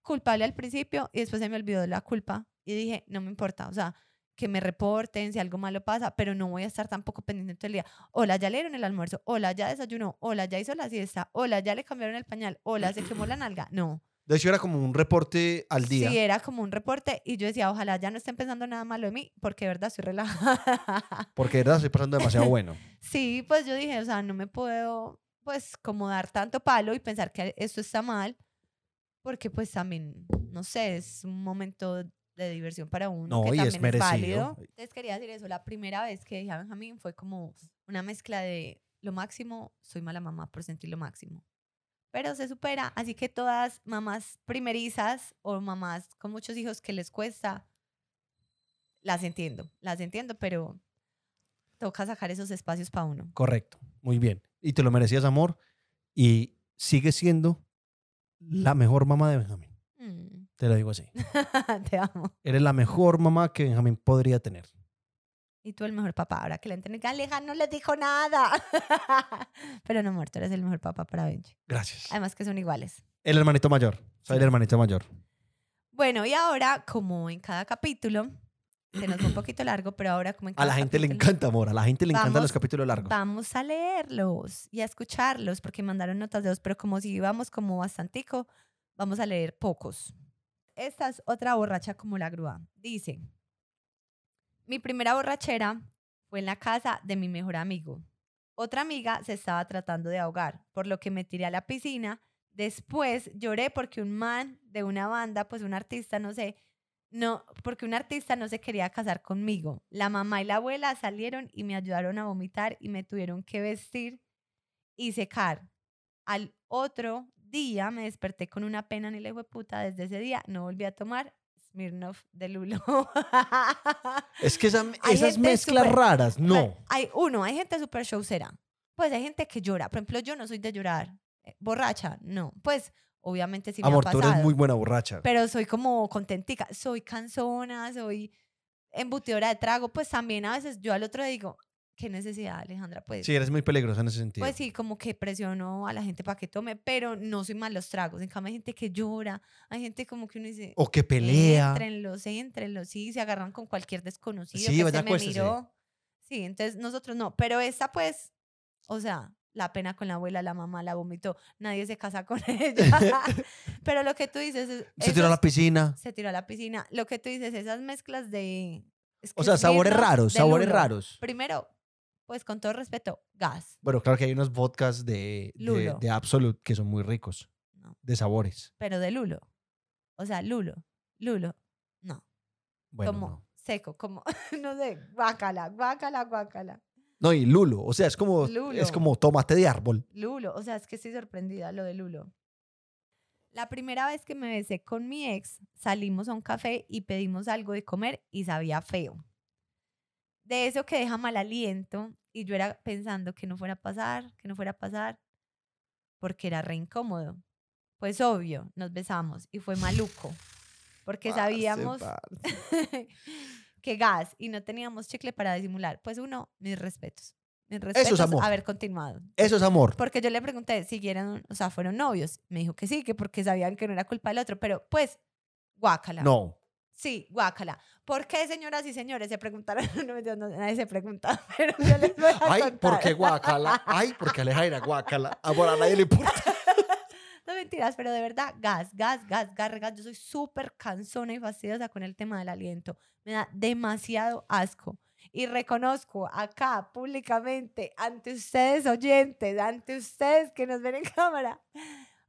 [0.02, 3.68] culpable al principio y después se me olvidó la culpa y dije, no me importa,
[3.68, 3.96] o sea,
[4.42, 7.68] que me reporten si algo malo pasa, pero no voy a estar tampoco pendiente todo
[7.68, 7.86] el día.
[8.10, 11.60] Hola, ya le dieron el almuerzo, hola, ya desayunó, hola, ya hizo la siesta, hola,
[11.60, 13.68] ya le cambiaron el pañal, hola, se quemó la nalga.
[13.70, 14.02] No.
[14.26, 16.10] De hecho, era como un reporte al día.
[16.10, 19.06] Sí, era como un reporte y yo decía, ojalá ya no estén pensando nada malo
[19.06, 20.60] de mí, porque de verdad estoy relajada.
[21.36, 22.76] Porque de verdad estoy pasando demasiado bueno.
[23.00, 27.00] Sí, pues yo dije, o sea, no me puedo, pues, como dar tanto palo y
[27.00, 28.36] pensar que esto está mal,
[29.22, 32.04] porque pues también, no sé, es un momento
[32.44, 34.38] de diversión para uno No, que y es también es, válido.
[34.50, 34.56] merecido.
[34.70, 37.56] Entonces quería decir eso, la primera vez que dije a Benjamín fue como
[37.88, 41.44] una mezcla de lo máximo, soy mala mamá por sentir lo máximo.
[42.12, 47.10] Pero se supera, así que todas mamás primerizas o mamás con muchos hijos que les
[47.10, 47.66] cuesta,
[49.02, 50.80] las entiendo, las entiendo, pero
[51.80, 53.32] toca sacar esos espacios para uno.
[53.34, 54.42] Correcto, muy bien.
[54.62, 55.58] Y te lo merecías, amor.
[56.14, 57.66] Y sigue siendo
[58.40, 59.71] la mejor mamá de Benjamín.
[60.62, 61.04] Te lo digo así.
[61.90, 62.32] Te amo.
[62.44, 64.68] Eres la mejor mamá que Benjamín podría tener.
[65.64, 66.36] Y tú el mejor papá.
[66.44, 68.52] Ahora que le entendí, Aleja no les dijo nada.
[69.84, 71.56] Pero no, amor, tú eres el mejor papá para Benji.
[71.68, 72.12] Gracias.
[72.12, 73.04] Además que son iguales.
[73.24, 73.96] El hermanito mayor.
[74.22, 74.46] Soy el Sí.
[74.46, 75.04] hermanito mayor.
[75.90, 78.30] Bueno, y ahora, como en cada capítulo,
[78.94, 81.08] se nos va un poquito largo, pero ahora como en A cada la gente le
[81.08, 81.70] capítulo, encanta, amor.
[81.70, 83.10] A la gente le encantan los capítulos largos.
[83.10, 87.50] Vamos a leerlos y a escucharlos, porque mandaron notas de dos, pero como si íbamos
[87.50, 88.48] como bastantico,
[88.96, 90.14] vamos a leer pocos.
[90.82, 92.60] Esta es otra borracha como la grúa.
[92.76, 93.22] Dice,
[94.66, 95.80] mi primera borrachera
[96.28, 98.04] fue en la casa de mi mejor amigo.
[98.56, 102.20] Otra amiga se estaba tratando de ahogar, por lo que me tiré a la piscina.
[102.52, 106.56] Después lloré porque un man de una banda, pues un artista, no sé,
[107.12, 109.84] no, porque un artista no se quería casar conmigo.
[109.92, 113.62] La mamá y la abuela salieron y me ayudaron a vomitar y me tuvieron que
[113.62, 114.20] vestir
[114.96, 115.70] y secar.
[116.26, 119.82] Al otro día me desperté con una pena en el puta.
[119.82, 121.34] Desde ese día no volví a tomar
[121.72, 122.82] Smirnoff de Lulo.
[124.42, 126.76] Es que esa- esas mezclas raras, no.
[126.90, 128.52] Hay uno, hay gente súper showcera.
[128.96, 129.90] Pues hay gente que llora.
[129.90, 131.14] Por ejemplo, yo no soy de llorar.
[131.44, 132.54] Eh, Borracha, no.
[132.64, 132.92] Pues
[133.22, 134.34] obviamente sí me Amor, ha tú pasado.
[134.34, 135.22] eres muy buena borracha.
[135.22, 136.68] Pero soy como contentica.
[136.72, 138.32] Soy cansona, soy
[138.92, 139.90] embutidora de trago.
[139.90, 141.58] Pues también a veces yo al otro digo,
[142.02, 143.02] qué necesidad, Alejandra.
[143.06, 144.44] Pues Sí, eres muy peligrosa en ese sentido.
[144.46, 147.74] pues sí, como que presiono a la gente para que tome, pero no soy mal
[147.74, 148.22] los tragos.
[148.22, 151.70] En cambio, hay gente que llora, hay gente como que uno dice, o que pelea.
[151.70, 155.40] Entrenlos, entrenlos, sí, se agarran con cualquier desconocido Sí, que vaya, se me acuéstese.
[155.40, 155.72] miró.
[156.22, 158.32] Sí, entonces nosotros no, pero esta pues,
[158.88, 162.40] o sea, la pena con la abuela, la mamá la vomitó, nadie se casa con
[162.48, 163.00] ella.
[163.84, 164.86] pero lo que tú dices es...
[164.98, 165.96] Se tiró a la piscina.
[165.98, 166.88] Se tiró a la piscina.
[166.90, 168.86] Lo que tú dices, esas mezclas de...
[169.22, 170.80] es O que sea, sabores raros, sabores lulo.
[170.80, 171.18] raros.
[171.20, 171.68] Primero,
[172.32, 173.78] pues con todo respeto, gas.
[173.82, 175.98] Bueno, claro que hay unos vodkas de, de, Lulo.
[176.00, 177.50] de Absolute que son muy ricos.
[177.74, 177.98] No.
[178.02, 178.74] De sabores.
[178.78, 179.42] pero de lulo.
[180.16, 180.76] O sea, lulo,
[181.20, 181.58] lulo.
[182.02, 182.24] No,
[182.92, 183.46] Bueno, como no.
[183.58, 184.24] seco, como,
[184.62, 186.82] no sé, guácala, guácala, guácala.
[187.20, 187.84] No, y lulo.
[187.84, 188.72] O sea, es como, Lulo.
[188.80, 190.08] es como tomate de árbol.
[190.14, 192.32] Lulo, o sea, es que estoy sorprendida lo de lulo.
[193.52, 197.50] La primera vez que me besé con mi ex, salimos a un café y pedimos
[197.50, 199.22] algo de comer y sabía feo.
[200.52, 204.36] De eso que deja mal aliento y yo era pensando que no fuera a pasar,
[204.36, 205.18] que no fuera a pasar,
[206.20, 207.38] porque era re incómodo.
[208.00, 210.36] Pues obvio, nos besamos y fue maluco,
[211.06, 212.02] porque sabíamos
[213.82, 216.02] que gas y no teníamos chicle para disimular.
[216.02, 217.34] Pues uno, mis respetos.
[217.70, 218.44] Mis respetos amor.
[218.44, 219.22] haber continuado.
[219.38, 219.96] Eso es amor.
[219.96, 222.42] Porque yo le pregunté si eran, o sea, fueron novios.
[222.50, 225.18] Me dijo que sí, que porque sabían que no era culpa del otro, pero pues,
[225.78, 226.24] guácala.
[226.24, 226.61] No.
[227.02, 227.80] Sí, guácala.
[228.06, 229.28] ¿Por qué, señoras y señores?
[229.28, 232.80] Se preguntaron, no, no, nadie se pregunta, pero yo les voy a Ay, contar.
[232.80, 233.82] ¿por qué guácala?
[233.88, 235.40] Ay, porque Alejandra guácala.
[235.42, 236.32] Amor, a nadie le importa.
[237.48, 239.96] No mentiras, pero de verdad, gas, gas, gas, gas, gas.
[239.96, 242.96] Yo soy súper cansona y fastidiosa con el tema del aliento.
[243.26, 245.00] Me da demasiado asco.
[245.32, 251.60] Y reconozco acá públicamente, ante ustedes oyentes, ante ustedes que nos ven en cámara.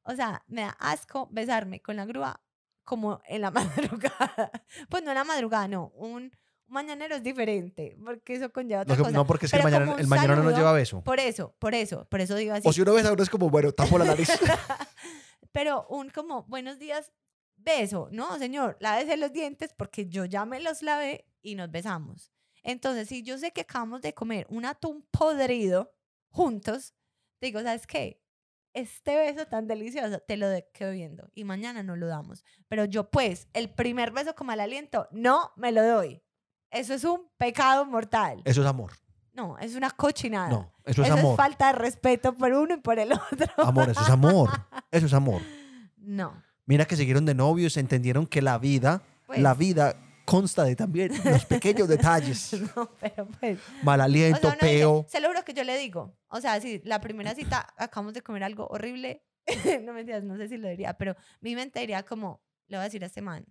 [0.02, 2.40] O sea, me da asco besarme con la grúa
[2.85, 4.51] como en la madrugada.
[4.89, 5.89] Pues no en la madrugada, no.
[5.95, 6.33] Un,
[6.72, 9.14] mañanero es diferente, porque eso conlleva otra No, cosa.
[9.14, 11.03] no, porque es que el un el mañana no lleva beso.
[11.05, 12.66] Por eso, por eso, por eso digo así.
[12.66, 14.28] O si uno besa a uno es como, bueno, tapo la nariz.
[15.53, 17.12] pero un como buenos días,
[17.57, 22.33] beso, no, señor, lávese los dientes porque yo ya me los lavé y nos besamos.
[22.62, 25.93] Entonces, si yo sé que acabamos de comer un atún podrido
[26.30, 26.95] juntos,
[27.41, 28.20] digo, ¿sabes qué?
[28.74, 32.44] Este beso tan delicioso te lo quedo viendo y mañana no lo damos.
[32.68, 36.22] Pero yo, pues, el primer beso con mal aliento, no me lo doy.
[36.70, 38.40] Eso es un pecado mortal.
[38.44, 38.92] Eso es amor.
[39.34, 40.48] No, es una cochinada.
[40.48, 41.36] No, eso es Eso es amor.
[41.36, 43.46] falta de respeto por uno y por el otro.
[43.64, 44.50] Amor, eso es amor.
[44.90, 45.42] Eso es amor.
[45.98, 46.42] No.
[46.66, 49.40] Mira que siguieron de novios, entendieron que la vida, Pues.
[49.40, 52.52] la vida consta de también los pequeños detalles.
[52.76, 53.58] No, pero pues.
[53.82, 55.06] Mal O aliento, sea, uno dice, peo.
[55.08, 56.16] se lo juro que yo le digo.
[56.28, 59.24] O sea, si la primera cita acabamos de comer algo horrible,
[59.82, 62.84] no mentiras, no sé si lo diría, pero mi mente diría como, le voy a
[62.84, 63.44] decir a este man,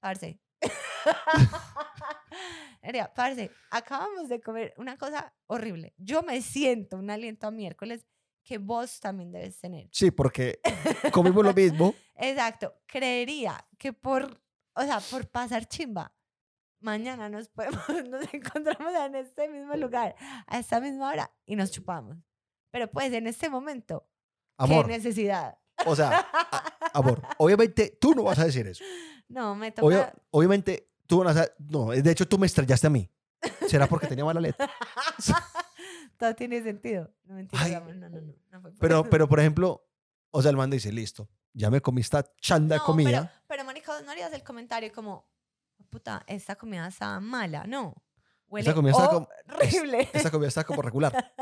[0.00, 0.38] parce.
[2.82, 5.94] diría, parce, acabamos de comer una cosa horrible.
[5.96, 8.06] Yo me siento un aliento a miércoles
[8.46, 9.88] que vos también debes tener.
[9.90, 10.60] Sí, porque
[11.12, 11.94] comimos lo mismo.
[12.14, 12.72] Exacto.
[12.86, 14.40] Creería que por,
[14.76, 16.12] o sea, por pasar chimba,
[16.80, 20.14] mañana nos podemos, nos encontramos en este mismo lugar,
[20.46, 22.16] a esta misma hora, y nos chupamos.
[22.70, 24.08] Pero pues en este momento,
[24.58, 25.58] Amor, ¿qué necesidad?
[25.84, 28.84] o sea, a- amor, obviamente tú no vas a decir eso.
[29.28, 30.14] No, me toca...
[30.30, 31.48] Obviamente tú no vas a...
[31.58, 33.10] No, de hecho tú me estrellaste a mí.
[33.66, 34.70] ¿Será porque tenía mala letra?
[36.16, 37.12] Todo tiene sentido.
[37.24, 38.34] No, mentira, Ay, amor, no, no, no.
[38.50, 39.86] no Pero, pero por ejemplo,
[40.30, 43.22] o sea, el man dice, listo, ya me comí esta chanda de No, comida.
[43.22, 45.26] Pero, pero marica, no harías el comentario como,
[45.88, 47.94] puta, esta comida está mala, no.
[48.46, 50.08] Huele comida está como- horrible.
[50.12, 51.12] Esta comida está como regular.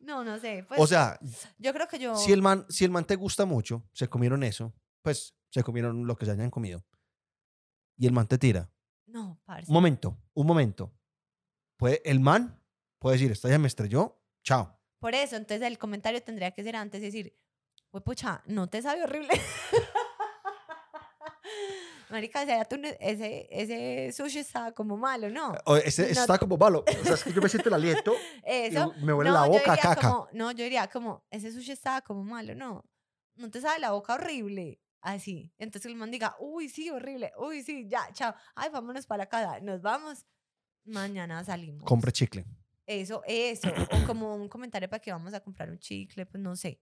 [0.00, 0.64] no, no sé.
[0.66, 1.20] Pues, o sea,
[1.58, 2.16] yo creo que yo...
[2.16, 6.06] si el man, si el man te gusta mucho, se comieron eso, pues se comieron
[6.06, 6.84] lo que se hayan comido.
[7.96, 8.72] Y el man te tira.
[9.06, 9.70] No, parce.
[9.70, 10.92] Un momento, un momento.
[11.76, 12.60] Puede, el man
[12.98, 14.76] puede decir, esta ya me estrelló, chao.
[14.98, 17.38] Por eso, entonces el comentario tendría que ser antes decir,
[17.94, 19.28] pues pucha, ¿no te sabe horrible?
[22.10, 25.54] Marica, ese, atún- ese, ese sushi estaba como malo, ¿no?
[25.64, 26.84] O ese, ese No- está como malo.
[26.86, 28.12] O sea, es que yo me siento el aliento
[28.44, 28.92] Eso.
[29.00, 30.10] y me huele no, la boca a caca.
[30.10, 32.84] Como, no, yo diría como, ese sushi estaba como malo, no.
[33.36, 34.80] No te sabe la boca horrible.
[35.00, 35.52] Así.
[35.56, 37.30] Entonces el man diga, uy, sí, horrible.
[37.38, 38.34] Uy, sí, ya, chao.
[38.56, 39.60] Ay, vámonos para la casa.
[39.60, 40.26] Nos vamos.
[40.84, 41.84] Mañana salimos.
[41.84, 42.44] Compre chicle.
[42.86, 43.68] Eso, eso.
[43.92, 46.80] O como un comentario para que vamos a comprar un chicle, pues no sé.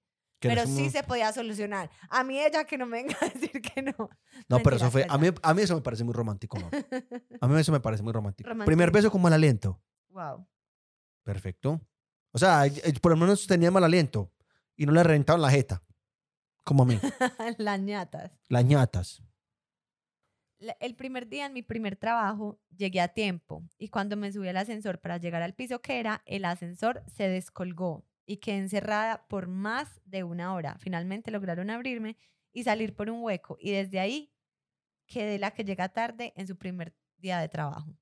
[0.49, 1.90] Pero sí se podía solucionar.
[2.09, 4.11] A mí ella que no me venga a decir que no.
[4.49, 5.07] No, pero eso fue.
[5.09, 6.70] A mí, a mí eso me parece muy romántico, amor.
[7.40, 8.51] A mí eso me parece muy romántico.
[8.64, 9.80] Primer beso con mal aliento.
[10.11, 10.47] Wow.
[11.22, 11.80] Perfecto.
[12.32, 12.64] O sea,
[13.01, 14.32] por lo menos tenía mal aliento
[14.76, 15.82] y no le reventaban la jeta.
[16.64, 16.99] Como a mí.
[17.59, 18.32] Las ñatas.
[18.49, 19.22] Las ñatas.
[20.78, 24.57] El primer día en mi primer trabajo llegué a tiempo y cuando me subí al
[24.57, 29.47] ascensor para llegar al piso que era, el ascensor se descolgó y quedé encerrada por
[29.49, 30.77] más de una hora.
[30.79, 32.16] Finalmente lograron abrirme
[32.53, 34.33] y salir por un hueco y desde ahí
[35.07, 37.97] quedé la que llega tarde en su primer día de trabajo.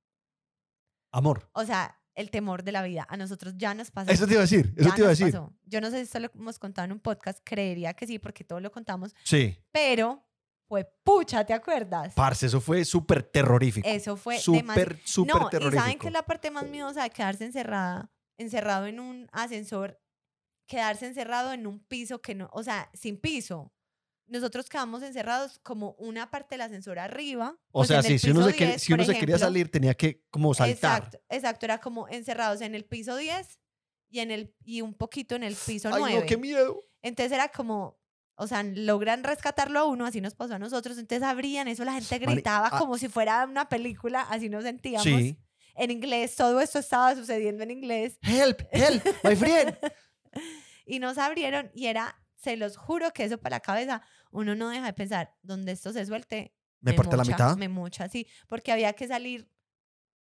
[1.12, 1.48] Amor.
[1.54, 3.06] O sea, el temor de la vida.
[3.08, 4.10] A nosotros ya nos pasó.
[4.10, 4.72] Eso te iba a decir.
[4.76, 5.26] Eso te iba a decir.
[5.32, 5.54] pasó.
[5.64, 8.44] Yo no sé si esto lo hemos contado en un podcast, creería que sí, porque
[8.44, 9.56] todo lo contamos, Sí.
[9.72, 10.24] pero
[10.68, 12.14] fue pucha, ¿te acuerdas?
[12.14, 13.88] Parce, eso fue súper terrorífico.
[13.88, 14.38] Eso fue.
[14.38, 15.82] Súper, súper No, y terrorífico.
[15.82, 20.00] saben que es la parte más miedosa de quedarse encerrada, encerrado en un ascensor,
[20.70, 23.72] quedarse encerrado en un piso que no, o sea, sin piso.
[24.28, 27.58] Nosotros quedamos encerrados como una parte del ascensor arriba.
[27.72, 29.34] O pues, sea, sí, si uno, piso se, quer- 10, si uno por se quería
[29.34, 29.48] ejemplo.
[29.48, 31.02] salir, tenía que como saltar.
[31.02, 33.58] Exacto, exacto, era como encerrados en el piso 10
[34.10, 36.20] y, en el, y un poquito en el piso Ay, 9.
[36.20, 36.80] no, qué miedo.
[37.02, 37.98] Entonces era como,
[38.36, 40.98] o sea, logran rescatarlo a uno, así nos pasó a nosotros.
[40.98, 42.78] Entonces abrían eso, la gente gritaba ah.
[42.78, 45.02] como si fuera una película, así nos sentíamos.
[45.02, 45.36] Sí.
[45.74, 48.18] En inglés, todo esto estaba sucediendo en inglés.
[48.22, 49.76] Help, help, my friend.
[50.86, 54.02] Y nos abrieron y era, se los juro que eso para la cabeza,
[54.32, 57.56] uno no deja de pensar, donde esto se suelte, Me parte la mocha, mitad.
[57.56, 59.48] Me mocha, sí, porque había que salir,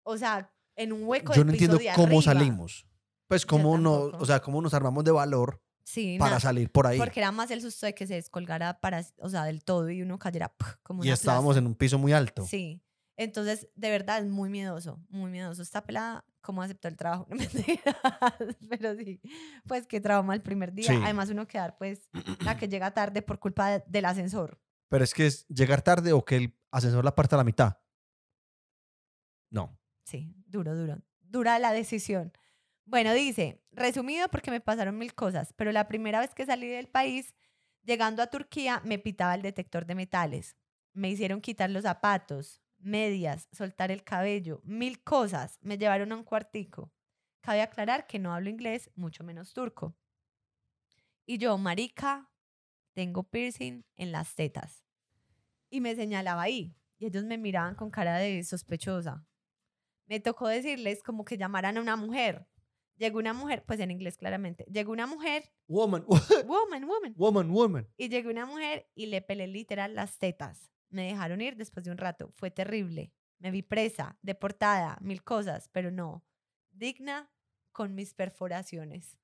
[0.04, 2.22] o sea, en un hueco Yo del no piso entiendo de cómo arriba.
[2.22, 2.86] salimos.
[3.28, 4.24] Pues cómo no, tampoco.
[4.24, 6.98] o sea, cómo nos armamos de valor Sí, para nada, salir por ahí.
[7.00, 10.02] porque era más el susto de que se descolgara para, o sea, del todo y
[10.04, 10.76] uno cayera ¡puf!
[10.84, 11.60] como Y una estábamos plasta.
[11.60, 12.46] en un piso muy alto.
[12.46, 12.83] Sí.
[13.16, 15.62] Entonces, de verdad, es muy miedoso, muy miedoso.
[15.62, 17.28] Esta pelada, ¿cómo aceptó el trabajo?
[17.30, 17.96] No mentiras,
[18.70, 19.22] pero sí,
[19.68, 20.88] pues qué trauma el primer día.
[20.90, 21.00] Sí.
[21.04, 22.10] Además, uno quedar, pues,
[22.44, 24.60] la que llega tarde por culpa de- del ascensor.
[24.90, 27.78] Pero es que es llegar tarde o que el ascensor la parte a la mitad.
[29.52, 29.80] No.
[30.06, 31.02] Sí, duro, duro.
[31.22, 32.32] Dura la decisión.
[32.86, 36.90] Bueno, dice, resumido porque me pasaron mil cosas, pero la primera vez que salí del
[36.90, 37.34] país,
[37.84, 40.58] llegando a Turquía, me pitaba el detector de metales.
[40.94, 45.60] Me hicieron quitar los zapatos, medias, soltar el cabello, mil cosas.
[45.62, 46.92] Me llevaron a un cuartico.
[47.42, 49.96] Cabe aclarar que no hablo inglés, mucho menos turco.
[51.26, 52.32] Y yo, marica,
[52.94, 54.86] tengo piercing en las tetas.
[55.70, 56.76] Y me señalaba ahí.
[57.00, 59.26] Y ellos me miraban con cara de sospechosa.
[60.06, 62.48] Me tocó decirles como que llamaran a una mujer.
[62.98, 64.66] Llegó una mujer, pues en inglés claramente.
[64.72, 66.06] Llegó una mujer, Woman,
[66.46, 67.14] woman, woman.
[67.18, 67.90] woman, woman.
[67.98, 70.73] Y llegó una mujer y le pelé literal las tetas.
[70.94, 72.32] Me dejaron ir después de un rato.
[72.36, 73.12] Fue terrible.
[73.40, 76.24] Me vi presa, deportada, mil cosas, pero no.
[76.72, 77.30] Digna
[77.72, 79.18] con mis perforaciones.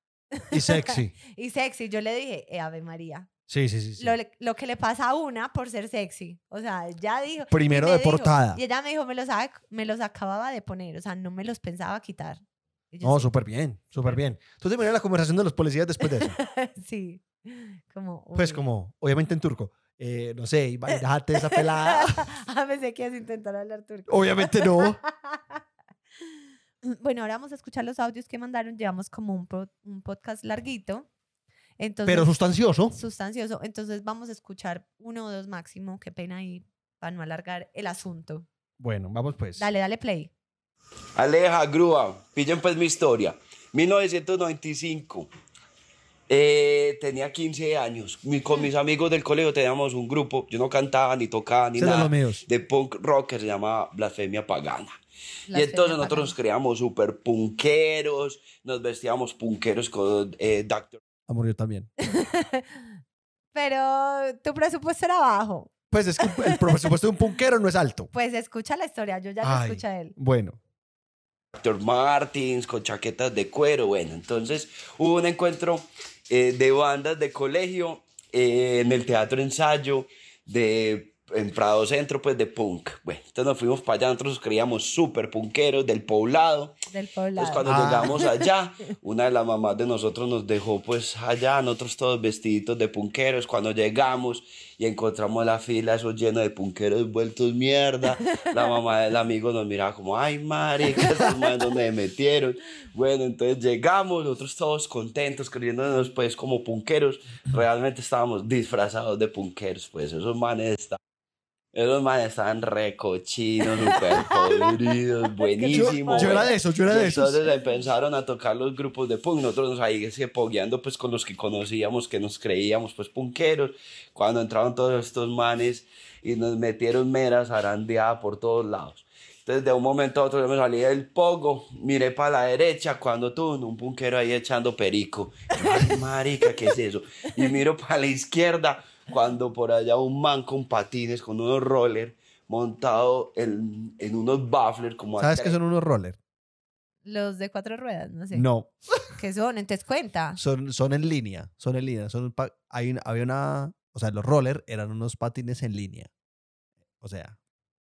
[0.50, 1.12] Y sexy.
[1.36, 1.88] Y sexy.
[1.88, 3.30] Yo le dije, eh, Ave María.
[3.46, 3.94] Sí, sí, sí.
[3.94, 4.04] sí.
[4.04, 6.40] Lo, lo que le pasa a una por ser sexy.
[6.48, 7.44] O sea, ya dijo.
[7.50, 8.54] Primero me de dijo- portada.
[8.58, 9.28] Y ella me dijo, me los,
[9.70, 10.96] me los acababa de poner.
[10.96, 12.38] O sea, no me los pensaba quitar.
[12.92, 14.38] No, súper bien, súper bien.
[14.54, 16.30] Entonces, mira la conversación de los policías después de eso.
[16.84, 17.22] sí.
[17.94, 18.24] Como.
[18.34, 19.72] Pues como, obviamente en turco.
[20.02, 22.06] Eh, no sé, imagínate esa pelada.
[22.46, 24.16] ah, pensé que ibas a intentar hablar turco.
[24.16, 24.98] Obviamente no.
[27.02, 28.78] Bueno, ahora vamos a escuchar los audios que mandaron.
[28.78, 29.46] Llevamos como un,
[29.84, 31.06] un podcast larguito.
[31.76, 32.90] Entonces, Pero sustancioso.
[32.90, 33.60] sustancioso.
[33.62, 36.00] Entonces vamos a escuchar uno o dos máximo.
[36.00, 36.64] Qué pena ahí
[36.98, 38.46] para no alargar el asunto.
[38.78, 39.58] Bueno, vamos pues.
[39.58, 40.32] Dale, dale play.
[41.16, 43.36] Aleja, grúa, pillen pues mi historia.
[43.74, 45.28] 1995.
[46.32, 48.20] Eh, tenía 15 años.
[48.22, 50.46] Mi- con mis amigos del colegio teníamos un grupo.
[50.48, 52.08] Yo no cantaba ni tocaba ni nada.
[52.46, 54.92] De punk rock que se llama Blasfemia Pagana.
[55.48, 56.20] y entonces nosotros pagana.
[56.22, 58.40] nos creíamos súper punqueros.
[58.62, 61.02] Nos vestíamos punqueros con eh, Dr.
[61.26, 61.90] Amor, yo también.
[63.52, 65.70] Pero tu presupuesto era bajo.
[65.90, 68.06] Pues es que el presupuesto de un punquero no es alto.
[68.12, 69.18] Pues escucha la historia.
[69.18, 70.12] Yo ya la Ay, escuché a él.
[70.16, 70.52] Bueno.
[71.52, 71.82] Dr.
[71.82, 73.88] Martins con chaquetas de cuero.
[73.88, 74.68] Bueno, entonces
[74.98, 75.80] hubo un encuentro
[76.30, 78.02] eh, de bandas de colegio
[78.32, 80.06] eh, en el Teatro Ensayo
[80.46, 82.90] de en Prado Centro, pues de punk.
[83.04, 86.74] Bueno, entonces nos fuimos para allá, nosotros nos creíamos súper punqueros del poblado.
[86.92, 87.52] Del Entonces poblado.
[87.52, 87.84] cuando Ah.
[87.84, 88.72] llegamos allá,
[89.02, 93.46] una de las mamás de nosotros nos dejó pues allá, nosotros todos vestiditos de punqueros.
[93.46, 94.42] Cuando llegamos
[94.80, 98.16] y encontramos la fila, eso lleno de punqueros vueltos mierda,
[98.54, 102.56] la mamá del amigo nos miraba como, ay marica, estos manes donde me metieron.
[102.94, 107.20] Bueno, entonces llegamos, nosotros todos contentos, creyéndonos pues como punqueros.
[107.52, 110.98] Realmente estábamos disfrazados de punqueros, pues esos manes estaban...
[111.72, 116.20] Esos manes estaban recochinos, súper podridos, buenísimos.
[116.20, 117.28] Yo era de esos, yo era de esos.
[117.32, 121.12] Entonces empezaron a tocar los grupos de punk, nosotros nos ahí ese, pogueando pues con
[121.12, 123.70] los que conocíamos, que nos creíamos pues punqueros,
[124.12, 125.86] cuando entraron todos estos manes
[126.24, 129.06] y nos metieron meras zarandeada por todos lados.
[129.38, 132.98] Entonces de un momento a otro yo me salí del pogo, miré para la derecha
[132.98, 135.30] cuando tú, un punquero ahí echando perico.
[135.50, 137.02] Yo, Ay, marica, ¿qué es eso?
[137.36, 142.14] Y miro para la izquierda cuando por allá un man con patines, con unos rollers,
[142.48, 146.18] montado en, en unos bafflers como ¿Sabes qué son unos rollers?
[147.02, 148.36] Los de cuatro ruedas, no sé.
[148.38, 148.68] No,
[149.20, 149.56] ¿Qué son?
[149.58, 150.36] Entonces cuenta.
[150.36, 151.50] son, son en línea.
[151.56, 152.08] Son en línea.
[152.10, 152.34] Son
[152.68, 153.72] hay una- había una.
[153.92, 156.10] O sea, los rollers eran unos patines en línea.
[156.98, 157.38] O sea,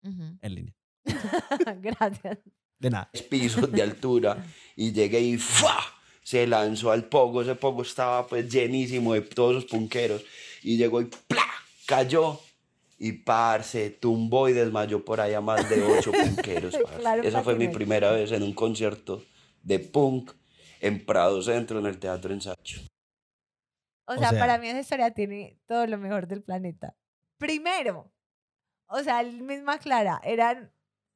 [0.04, 0.38] Ujú.
[0.40, 0.74] en línea.
[1.80, 2.38] Gracias.
[2.78, 3.10] De nada.
[3.28, 4.44] pisos de altura
[4.76, 5.76] y llegué y ¡fua!
[6.22, 10.22] se lanzó al pogo, ese pogo estaba pues llenísimo de todos los punqueros
[10.62, 11.42] y llegó y ¡plá!
[11.86, 12.38] cayó
[12.98, 16.76] y parce, tumbó y desmayó por allá más de ocho punqueros.
[16.98, 19.22] Claro, Esa fue mi primera vez en un concierto
[19.62, 20.32] de punk
[20.80, 22.80] en Prado Centro en el Teatro Ensayo.
[24.06, 26.94] O O sea, sea- para mí esa historia tiene todo lo mejor del planeta.
[27.38, 28.12] Primero,
[28.86, 30.72] o sea, el misma Clara, eran,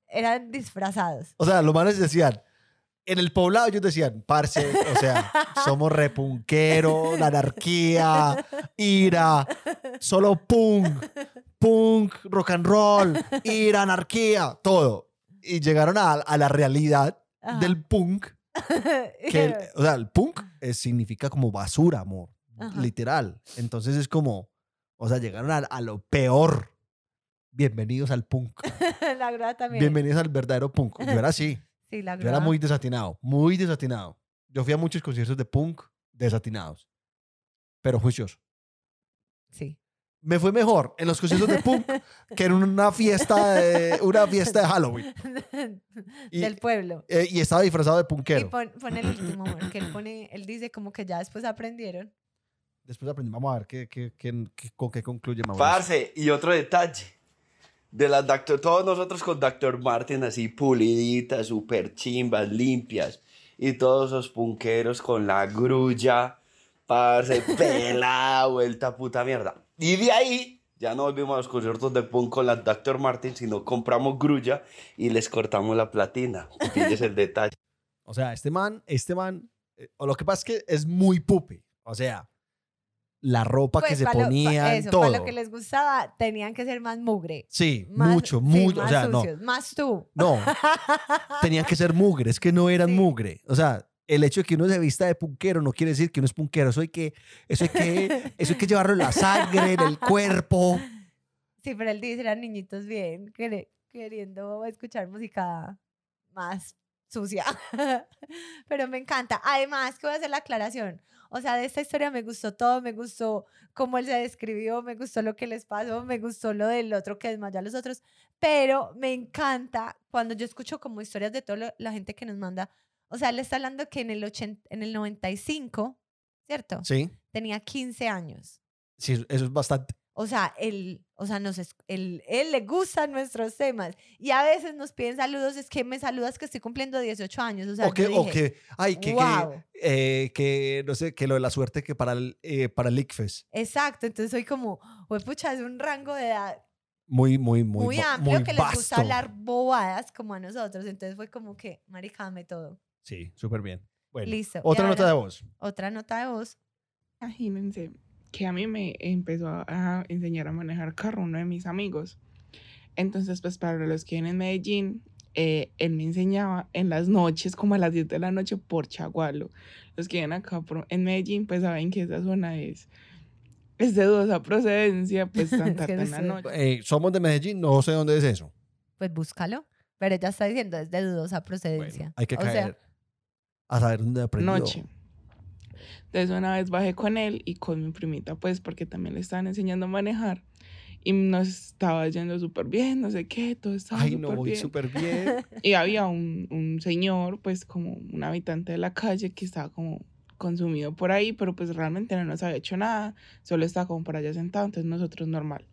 [0.09, 1.35] eran disfrazados.
[1.37, 2.41] O sea, los manes decían.
[3.07, 5.31] En el poblado ellos decían, parce, o sea,
[5.65, 8.47] somos repunqueros, la anarquía,
[8.79, 9.47] ira,
[10.01, 11.05] solo punk,
[11.59, 15.11] punk, rock and roll, ira, anarquía, todo.
[15.43, 17.59] Y llegaron a, a la realidad Ajá.
[17.59, 18.29] del punk,
[19.31, 22.81] que, el- o sea, el punk es- significa como basura, amor, Ajá.
[22.81, 23.39] literal.
[23.59, 24.49] Entonces es como,
[24.97, 26.71] o sea, llegaron a, a lo peor.
[27.51, 28.59] Bienvenidos al punk.
[29.19, 29.81] la grúa también.
[29.81, 30.99] Bienvenidos al verdadero punk.
[31.05, 31.59] Yo era así.
[31.91, 34.19] Sí, la Yo era muy desatinado, muy desatinado.
[34.49, 35.83] Yo fui a muchos conciertos de punk
[36.13, 36.89] desatinados,
[37.83, 38.39] pero juicioso.
[39.51, 39.79] Sí.
[40.21, 41.87] Me fue mejor en los conciertos de punk
[42.35, 45.15] que en una fiesta de, una fiesta de Halloween.
[46.31, 47.05] Y- Del pueblo.
[47.09, 48.49] Eh, y estaba disfrazado de Y punkero.
[48.51, 52.13] pon, pon el último, amor, que él pone, él dice como que ya después aprendieron.
[52.85, 55.59] Después aprendimos, vamos a ver qué, qué, qué- qué- con qué concluye Mauricio.
[55.65, 57.05] Parce, y otro detalle.
[57.95, 58.61] De las Dr.
[58.61, 59.79] Todos nosotros con Dr.
[59.79, 63.23] Martin así puliditas, súper chimbas, limpias.
[63.57, 66.41] Y todos esos punqueros con la grulla,
[66.87, 69.65] parce, pelada, vuelta puta mierda.
[69.79, 72.99] Y de ahí ya no volvimos a los conciertos de punk con la Dr.
[72.99, 74.65] Martin, sino compramos grulla
[74.97, 76.49] y les cortamos la platina.
[76.75, 77.55] Pilles el detalle.
[78.03, 81.21] O sea, este man, este man, eh, o lo que pasa es que es muy
[81.21, 81.63] pupe.
[81.85, 82.29] O sea,
[83.27, 85.01] la ropa que Pues, se ponía, todo.
[85.01, 87.47] para lo que les gustaba, tenían que ser más mugre.
[87.49, 88.77] Sí, Más- mucho, sí, mucho.
[88.83, 89.25] más o sea, no.
[89.43, 90.07] Más tú.
[90.15, 90.39] No,
[91.41, 92.95] tenían que ser mugre, es que no eran Sí.
[92.95, 93.41] mugre.
[93.49, 96.21] O sea, el hecho de que uno se vista de punquero no quiere decir que
[96.21, 96.69] uno es punquero.
[96.69, 97.15] Eso hay que,
[97.49, 100.79] eso hay que, eso hay que llevarlo en la sangre, en el cuerpo.
[101.63, 103.33] Sí, pero él dice, eran niñitos bien,
[103.91, 105.79] queriendo escuchar música
[106.33, 106.77] más
[107.09, 107.45] sucia.
[108.69, 109.41] pero me encanta.
[109.43, 111.01] Además, que voy a hacer la aclaración.
[111.37, 114.95] O sea, de esta historia me gustó todo, me gustó cómo él se describió, me
[114.95, 118.05] gustó lo que les pasó, me gustó lo del otro que desmayó a los otros,
[118.39, 122.71] pero me encanta cuando yo escucho como historias de toda la gente que nos manda.
[123.09, 125.99] O sea, él está hablando que en el, 80, en el 95,
[126.47, 126.85] ¿cierto?
[126.85, 128.61] Sí, Tenía 15 años.
[128.97, 129.93] sí, eso es bastante.
[130.17, 133.97] O sea, él, o sea, nos, es- él, él le gustan nuestros temas.
[134.19, 137.67] Y a veces nos piden saludos, es que me saludas que estoy cumpliendo 18 años.
[137.67, 139.63] O sea, o que, yo o dije, que, ay, que, que, "Guau".
[139.75, 142.99] eh, que, no sé, que lo de la suerte que para el, eh, para el
[143.01, 143.49] ICFES.
[143.51, 144.79] Exacto, entonces soy como,
[145.27, 146.63] pucha, es un rango de edad
[147.07, 148.79] Muy, muy, muy, muy, amplio muy que les vasto.
[148.79, 150.87] gusta hablar bobadas como a nosotros.
[150.87, 152.81] Entonces fue como que, maricame todo.
[153.03, 153.87] Sí, súper bien.
[154.13, 154.61] Bueno, Listo.
[154.63, 155.45] otra nota de ahora, voz.
[155.59, 156.57] Otra nota de voz.
[157.21, 157.91] Imagínense
[158.37, 162.19] que a mí me empezó a- enseñar a manejar carro uno de mis amigos.
[162.97, 165.03] Entonces, pues para los que vienen en Medellín,
[165.35, 168.87] eh, él me enseñaba en las noches, como a las 10 de la noche, por
[168.89, 169.51] Chagualo.
[169.97, 172.89] Los que vienen acá por- en Medellín, pues saben que esa zona es,
[173.79, 176.49] es de dudosa procedencia, pues tan Es que tarde en la noche.
[176.53, 178.53] Eh, somos de Medellín, no sé dónde es eso.
[178.99, 179.65] Pues búscalo.
[179.99, 182.13] Pero ella está diciendo, es de dudosa Bueno, procedencia.
[182.17, 182.79] hay que O sea, caer
[183.69, 184.53] a saber dónde aprendió.
[184.59, 184.85] noche.
[186.07, 189.47] Entonces una vez bajé con él y con mi primita, pues porque también le estaban
[189.47, 190.43] enseñando a manejar.
[191.07, 194.89] Y nos estaba yendo súper bien, no sé qué, todo estaba Ay, no, voy súper
[194.99, 195.45] bien.
[195.63, 200.05] Y había un, un señor, pues como un habitante de la calle que estaba como
[200.39, 204.17] consumido por ahí, pero pues realmente no nos había hecho nada, solo estaba como por
[204.17, 205.67] allá sentado, entonces nosotros normal.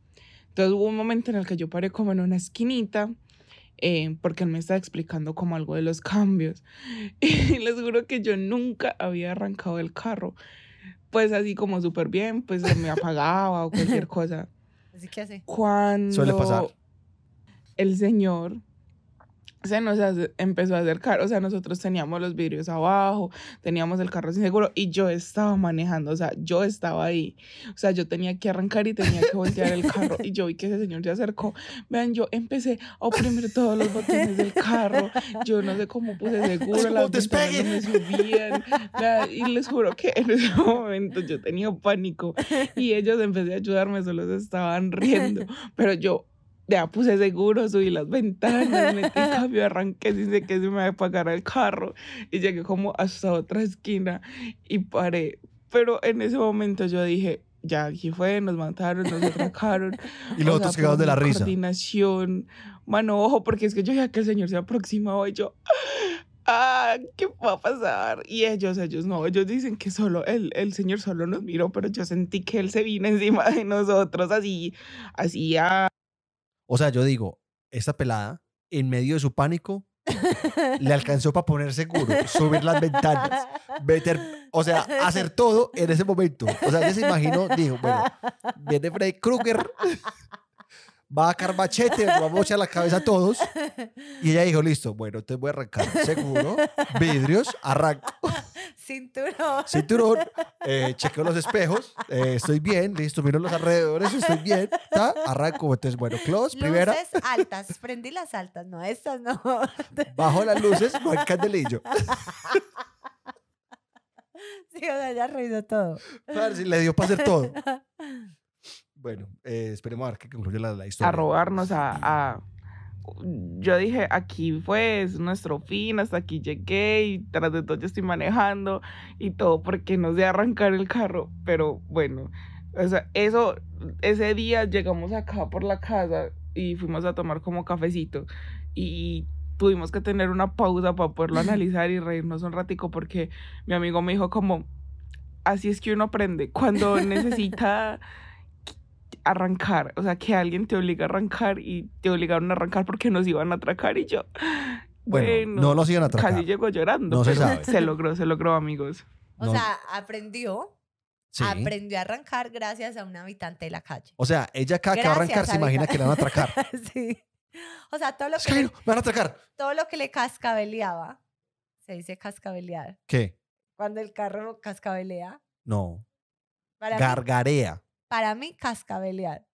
[0.49, 3.09] Entonces hubo un momento en el que yo paré como en una esquinita,
[3.81, 6.63] eh, porque él me estaba explicando como algo de los cambios.
[7.19, 10.35] Y les juro que yo nunca había arrancado el carro,
[11.09, 14.47] pues así como súper bien, pues se me apagaba o cualquier cosa.
[14.95, 15.41] Así que hace.
[15.45, 16.67] Cuando Suele pasar.
[17.77, 18.57] el señor
[19.63, 23.31] se nos hace- empezó a acercar, o sea, nosotros teníamos los vidrios abajo,
[23.61, 27.35] teníamos el carro sin seguro y yo estaba manejando, o sea, yo estaba ahí,
[27.73, 30.55] o sea, yo tenía que arrancar y tenía que voltear el carro y yo vi
[30.55, 31.53] que ese señor se acercó.
[31.89, 35.09] Vean, yo empecé a oprimir todos los botones del carro,
[35.45, 39.91] yo no sé cómo puse seguro, las ventanas no me subían, nada, y les juro
[39.95, 42.33] que en ese momento yo tenía pánico
[42.75, 45.45] y ellos en vez de ayudarme solo se estaban riendo,
[45.75, 46.25] pero yo
[46.71, 51.33] ya puse seguro, subí las ventanas, metí cambio, arranqué sin sé que se me apagara
[51.33, 51.93] el carro
[52.31, 54.21] y llegué como hasta otra esquina
[54.67, 55.39] y paré.
[55.69, 59.97] Pero en ese momento yo dije, ya aquí fue, nos mataron, nos atracaron.
[60.37, 61.39] Y los otros cagados de la risa.
[61.39, 62.47] Coordinación.
[62.85, 65.55] Mano, ojo, porque es que yo ya que el señor se aproximaba y yo,
[66.45, 68.23] ah, ¿qué va a pasar?
[68.25, 71.89] Y ellos, ellos no, ellos dicen que solo, el, el señor solo nos miró, pero
[71.89, 74.73] yo sentí que él se vino encima de nosotros, así,
[75.13, 75.90] así, ah,
[76.73, 79.85] O sea, yo digo, esta pelada, en medio de su pánico,
[80.79, 83.45] le alcanzó para poner seguro, subir las ventanas,
[83.83, 84.17] meter,
[84.53, 86.45] o sea, hacer todo en ese momento.
[86.65, 88.05] O sea, ella se imaginó, dijo, bueno,
[88.55, 89.69] viene Freddy Krueger,
[91.17, 93.37] va a sacar machete, nos vamos a echar la cabeza a todos.
[94.21, 96.55] Y ella dijo, listo, bueno, entonces voy a arrancar seguro,
[96.99, 98.13] vidrios, arranco,
[98.77, 99.63] Cinturón.
[99.67, 100.19] cinturón,
[100.65, 105.73] eh, chequeo los espejos, eh, estoy bien, listo, miro los alrededores, estoy bien, ta, arranco.
[105.73, 107.77] Entonces, bueno, close, primera, Luces altas.
[107.77, 109.41] Prendí las altas, no, estas no.
[110.15, 111.81] bajo las luces, no hay candelillo.
[114.73, 115.99] Sí, o sea, ya revisó todo.
[116.25, 117.51] Parce, le dio para hacer todo.
[119.01, 121.09] Bueno, eh, esperemos a ver qué concluye la, la historia.
[121.09, 122.41] a robarnos a, a-
[123.59, 127.85] Yo dije, aquí fue, es nuestro fin, hasta aquí llegué y tras de todo yo
[127.87, 128.81] estoy manejando
[129.19, 132.31] y todo porque no sé arrancar el carro, pero bueno,
[132.75, 133.55] o sea, eso,
[134.01, 138.25] ese día llegamos acá por la casa y fuimos a tomar como cafecito
[138.75, 139.25] y
[139.57, 143.29] tuvimos que tener una pausa para poderlo analizar y reírnos un ratico porque
[143.65, 144.65] mi amigo me dijo como,
[145.43, 147.99] así es que uno aprende, cuando necesita
[149.23, 153.09] arrancar, o sea, que alguien te obliga a arrancar y te obligaron a arrancar porque
[153.11, 154.25] nos iban a atracar y yo,
[155.05, 156.31] Bueno, no nos iban a atracar.
[156.31, 157.17] Casi llegó llorando.
[157.17, 157.63] No se sabe.
[157.63, 159.05] Se logró, se logró, amigos.
[159.37, 159.51] O No.
[159.51, 160.77] sea, aprendió,
[161.31, 161.43] Sí.
[161.47, 164.13] aprendió a arrancar gracias a un habitante de la calle.
[164.17, 166.13] O sea, ella cada que va a arrancar Gracias, se imagina que la van a
[166.13, 166.49] atracar.
[166.93, 167.17] sí.
[167.91, 169.37] O sea, todo lo, Es que que le, van a atracar.
[169.55, 171.19] todo lo que le cascabeleaba,
[171.79, 172.97] se dice cascabelear.
[173.07, 173.37] ¿Qué?
[173.75, 176.05] Cuando el carro cascabelea, No.
[176.77, 177.81] para, mí, Gargarea.
[178.11, 179.47] Para mí cascabelear.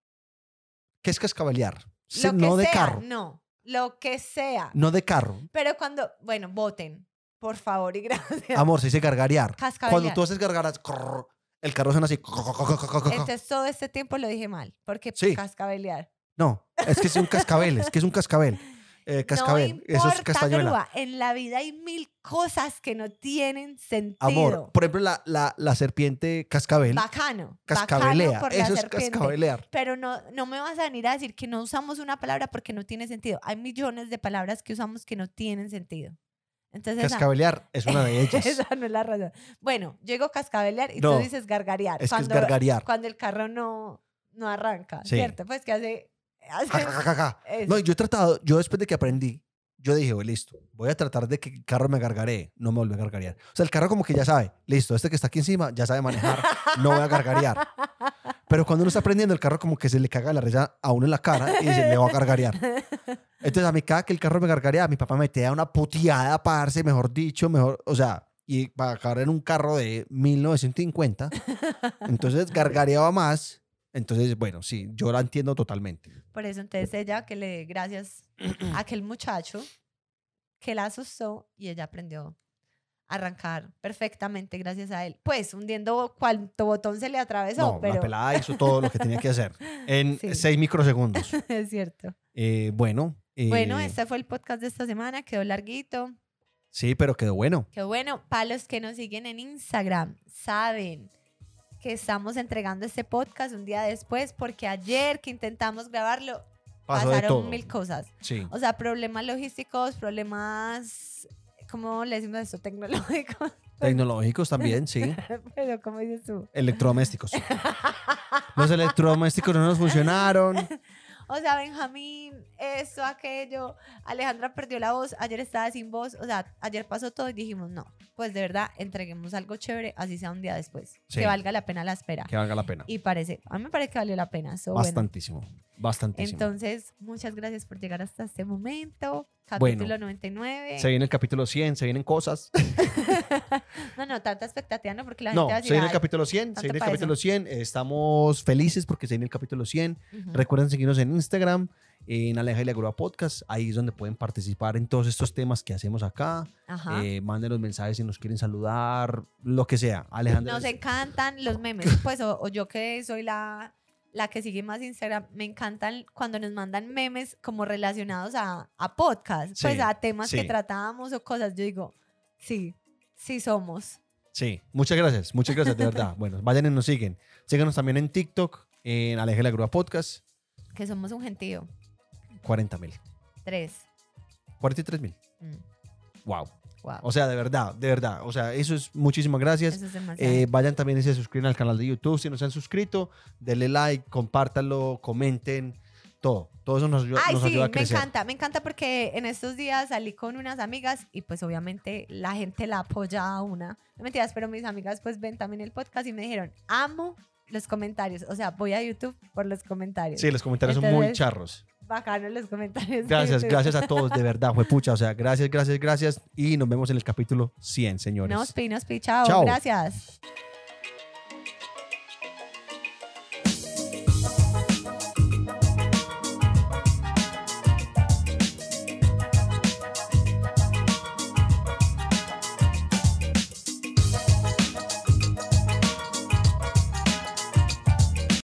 [1.04, 1.78] ¿Qué es cascabelear?
[2.10, 3.02] Que no de sea, carro.
[3.04, 4.72] no, lo que sea.
[4.74, 5.40] No de carro.
[5.52, 7.08] Pero cuando, bueno, voten,
[7.40, 8.58] por favor y gracias.
[8.58, 9.56] Amor, se dice gargarear.
[9.56, 10.14] Cuando Cascabelear.
[10.16, 10.82] tú haces gargaras,
[11.62, 12.16] el carro suena así.
[13.12, 15.36] Entonces todo este tiempo lo dije mal, porque Sí.
[15.36, 16.12] cascabelear.
[16.36, 18.60] No, es que es un cascabel, es que es un cascabel.
[19.10, 20.64] Eh, cascabel, no eso es importa, castañuela.
[20.70, 24.18] grúa, En la vida hay mil cosas que no tienen sentido.
[24.20, 27.58] Amor, por ejemplo, la, la, la serpiente cascabel, Bacano.
[27.66, 28.28] cascabelea.
[28.32, 29.12] bacano por Eso es serpiente.
[29.12, 29.66] cascabelear.
[29.72, 32.74] Pero no, no me vas a venir a decir que no usamos una palabra porque
[32.74, 33.40] no tiene sentido.
[33.44, 36.12] Hay millones de palabras que usamos que no tienen sentido.
[36.74, 38.46] Entonces, esa, Cascabelear es una de ellas.
[38.46, 39.32] esa no es la razón.
[39.62, 41.96] Bueno, llego cascabelear y No, tú dices gargarear.
[41.96, 42.84] es que es cuando, gargarear.
[42.84, 44.04] cuando el carro no,
[44.34, 45.16] no arranca, Sí.
[45.16, 45.46] ¿cierto?
[45.46, 46.12] Pues que hace...
[47.68, 49.44] No, yo he tratado, yo después de que aprendí,
[49.78, 52.80] yo dije, "Bueno, listo, voy a tratar de que el carro me gargaree, no me
[52.80, 53.36] vuelve a gargarear.
[53.36, 55.86] O sea, el carro como que ya sabe, listo, este que está aquí encima ya
[55.86, 56.44] sabe manejar,
[56.80, 57.68] no voy a gargarear.
[58.48, 60.92] Pero cuando uno está aprendiendo, el carro como que se le caga la risa a
[60.92, 62.56] uno en la cara y dice, le va a gargarear.
[63.42, 66.42] Entonces a mí cada que el carro me gargareaba, mi papá me metía una puteada,
[66.42, 71.30] parce, mejor dicho, mejor, o sea, y para acabar en un carro de 1950,
[72.02, 73.62] entonces gargareaba más.
[73.98, 76.12] Entonces, bueno, sí, yo la entiendo totalmente.
[76.32, 78.24] Por eso entonces ella que le gracias
[78.74, 79.64] a aquel muchacho
[80.60, 82.36] que la asustó y ella aprendió
[83.08, 85.18] a arrancar perfectamente gracias a él.
[85.24, 89.00] Pues hundiendo cuánto botón se le atravesó, No, la pero pelada hizo todo lo que
[89.00, 89.54] tenía que hacer
[89.88, 90.36] en Sí.
[90.36, 91.34] seis microsegundos.
[91.48, 92.14] es cierto.
[92.34, 93.16] Eh, bueno.
[93.50, 96.12] Bueno, eh, este fue el podcast de esta semana, quedó larguito.
[96.70, 97.68] Sí, pero quedó bueno.
[97.72, 101.10] Qué bueno, para los que nos siguen en Instagram, saben
[101.82, 106.44] que estamos entregando este podcast un día después porque ayer que intentamos grabarlo
[106.86, 108.08] pasaron mil cosas.
[108.22, 108.48] Sí.
[108.50, 111.28] O sea, problemas logísticos, problemas,
[111.70, 112.58] ¿cómo le decimos esto?
[112.58, 113.52] Tecnológicos.
[113.80, 115.16] Tecnológicos también, sí.
[115.56, 116.48] Pero, ¿cómo dices tú?
[116.54, 117.32] Electrodomésticos.
[118.56, 120.58] Los electrodomésticos no nos funcionaron.
[121.28, 123.76] O sea, Benjamín, esto, aquello.
[124.06, 126.16] Alejandra perdió la voz, ayer estaba sin voz.
[126.16, 130.18] O sea, ayer pasó todo y dijimos, no, pues de verdad, entreguemos algo chévere, así
[130.18, 130.96] sea un día después.
[131.08, 131.20] Sí.
[131.20, 132.26] Que valga la pena la espera.
[132.30, 132.86] Que valga la pena.
[132.88, 134.58] Y parece, a mí me parece que valió la pena.
[134.58, 134.86] so, bueno.
[134.86, 135.48] Bastantísimo.
[135.78, 136.36] Bastantísimo.
[136.36, 139.28] Entonces, muchas gracias por llegar hasta este momento.
[139.60, 139.78] Bueno.
[139.78, 140.80] Capítulo 99.
[140.80, 142.52] se viene el capítulo 100, se vienen cosas.
[143.98, 145.94] No, no, tanta expectativa, no, porque la No, gente va a se viene el "Ay,
[145.94, 146.86] capítulo 100, se viene el eso".
[146.86, 147.48] capítulo 100.
[147.48, 149.98] Estamos felices porque se viene el capítulo 100.
[150.14, 150.32] ujú".
[150.34, 151.70] Recuerden seguirnos en Instagram,
[152.06, 153.42] en Aleja y la Grúa Podcast.
[153.48, 156.48] Ahí es donde pueden participar en todos estos temas que hacemos acá.
[156.68, 157.04] Ajá.
[157.04, 160.06] Eh, manden los mensajes si nos quieren saludar, lo que sea.
[160.12, 160.54] Alejandra.
[160.54, 161.88] Nos encantan los memes.
[162.04, 163.74] Pues, o, o yo que soy la,
[164.14, 168.96] la que sigue más Instagram, me encantan cuando nos mandan memes como relacionados a, a
[168.96, 171.54] podcast, Sí, pues a temas que tratábamos o cosas.
[171.56, 171.94] Yo digo,
[172.38, 172.76] sí,
[173.16, 174.00] sí somos.
[174.32, 176.16] Sí, muchas gracias, muchas gracias, de verdad.
[176.18, 177.18] Bueno, vayan y nos siguen.
[177.46, 180.24] Síganos también en TikTok, en Aleja y la Grúa Podcast,
[180.76, 181.68] Que somos un gentío.
[182.44, 182.94] 40 mil.
[183.44, 183.74] Tres.
[184.62, 185.16] 43 mil.
[185.40, 185.56] Mm,
[186.26, 186.46] Wow.
[186.88, 187.00] Wow.
[187.02, 188.22] O sea, de verdad, de verdad.
[188.24, 189.76] O sea, eso es muchísimas gracias.
[189.82, 190.20] Eso es.
[190.20, 192.20] Eh, vayan también y se suscriben al canal de YouTube.
[192.20, 193.10] Si no se han suscrito,
[193.40, 195.76] denle like, compártanlo, comenten,
[196.22, 196.50] todo.
[196.64, 197.96] Todo eso nos, ayuda- Ay, nos sí, ayuda a me crecer.
[197.98, 202.34] encanta, me encanta porque en estos días salí con unas amigas y pues obviamente la
[202.34, 203.78] gente la apoya a una.
[203.96, 207.16] No mentiras, pero mis amigas pues ven también el podcast y me dijeron, amo
[207.50, 208.26] los comentarios.
[208.28, 210.20] O sea, voy a YouTube por los comentarios.
[210.20, 211.66] Sí, los comentarios son muy Entonces, charros.
[211.88, 213.08] Bacano los comentarios.
[213.08, 214.94] Gracias, gracias a todos, de verdad, fue pucha.
[214.94, 216.22] O sea, gracias, gracias, gracias.
[216.36, 218.38] Y nos vemos en el capítulo 100, señores.
[218.38, 219.26] Nos pi, nos pi, chao.
[219.26, 219.46] Chao.
[219.46, 220.20] Gracias.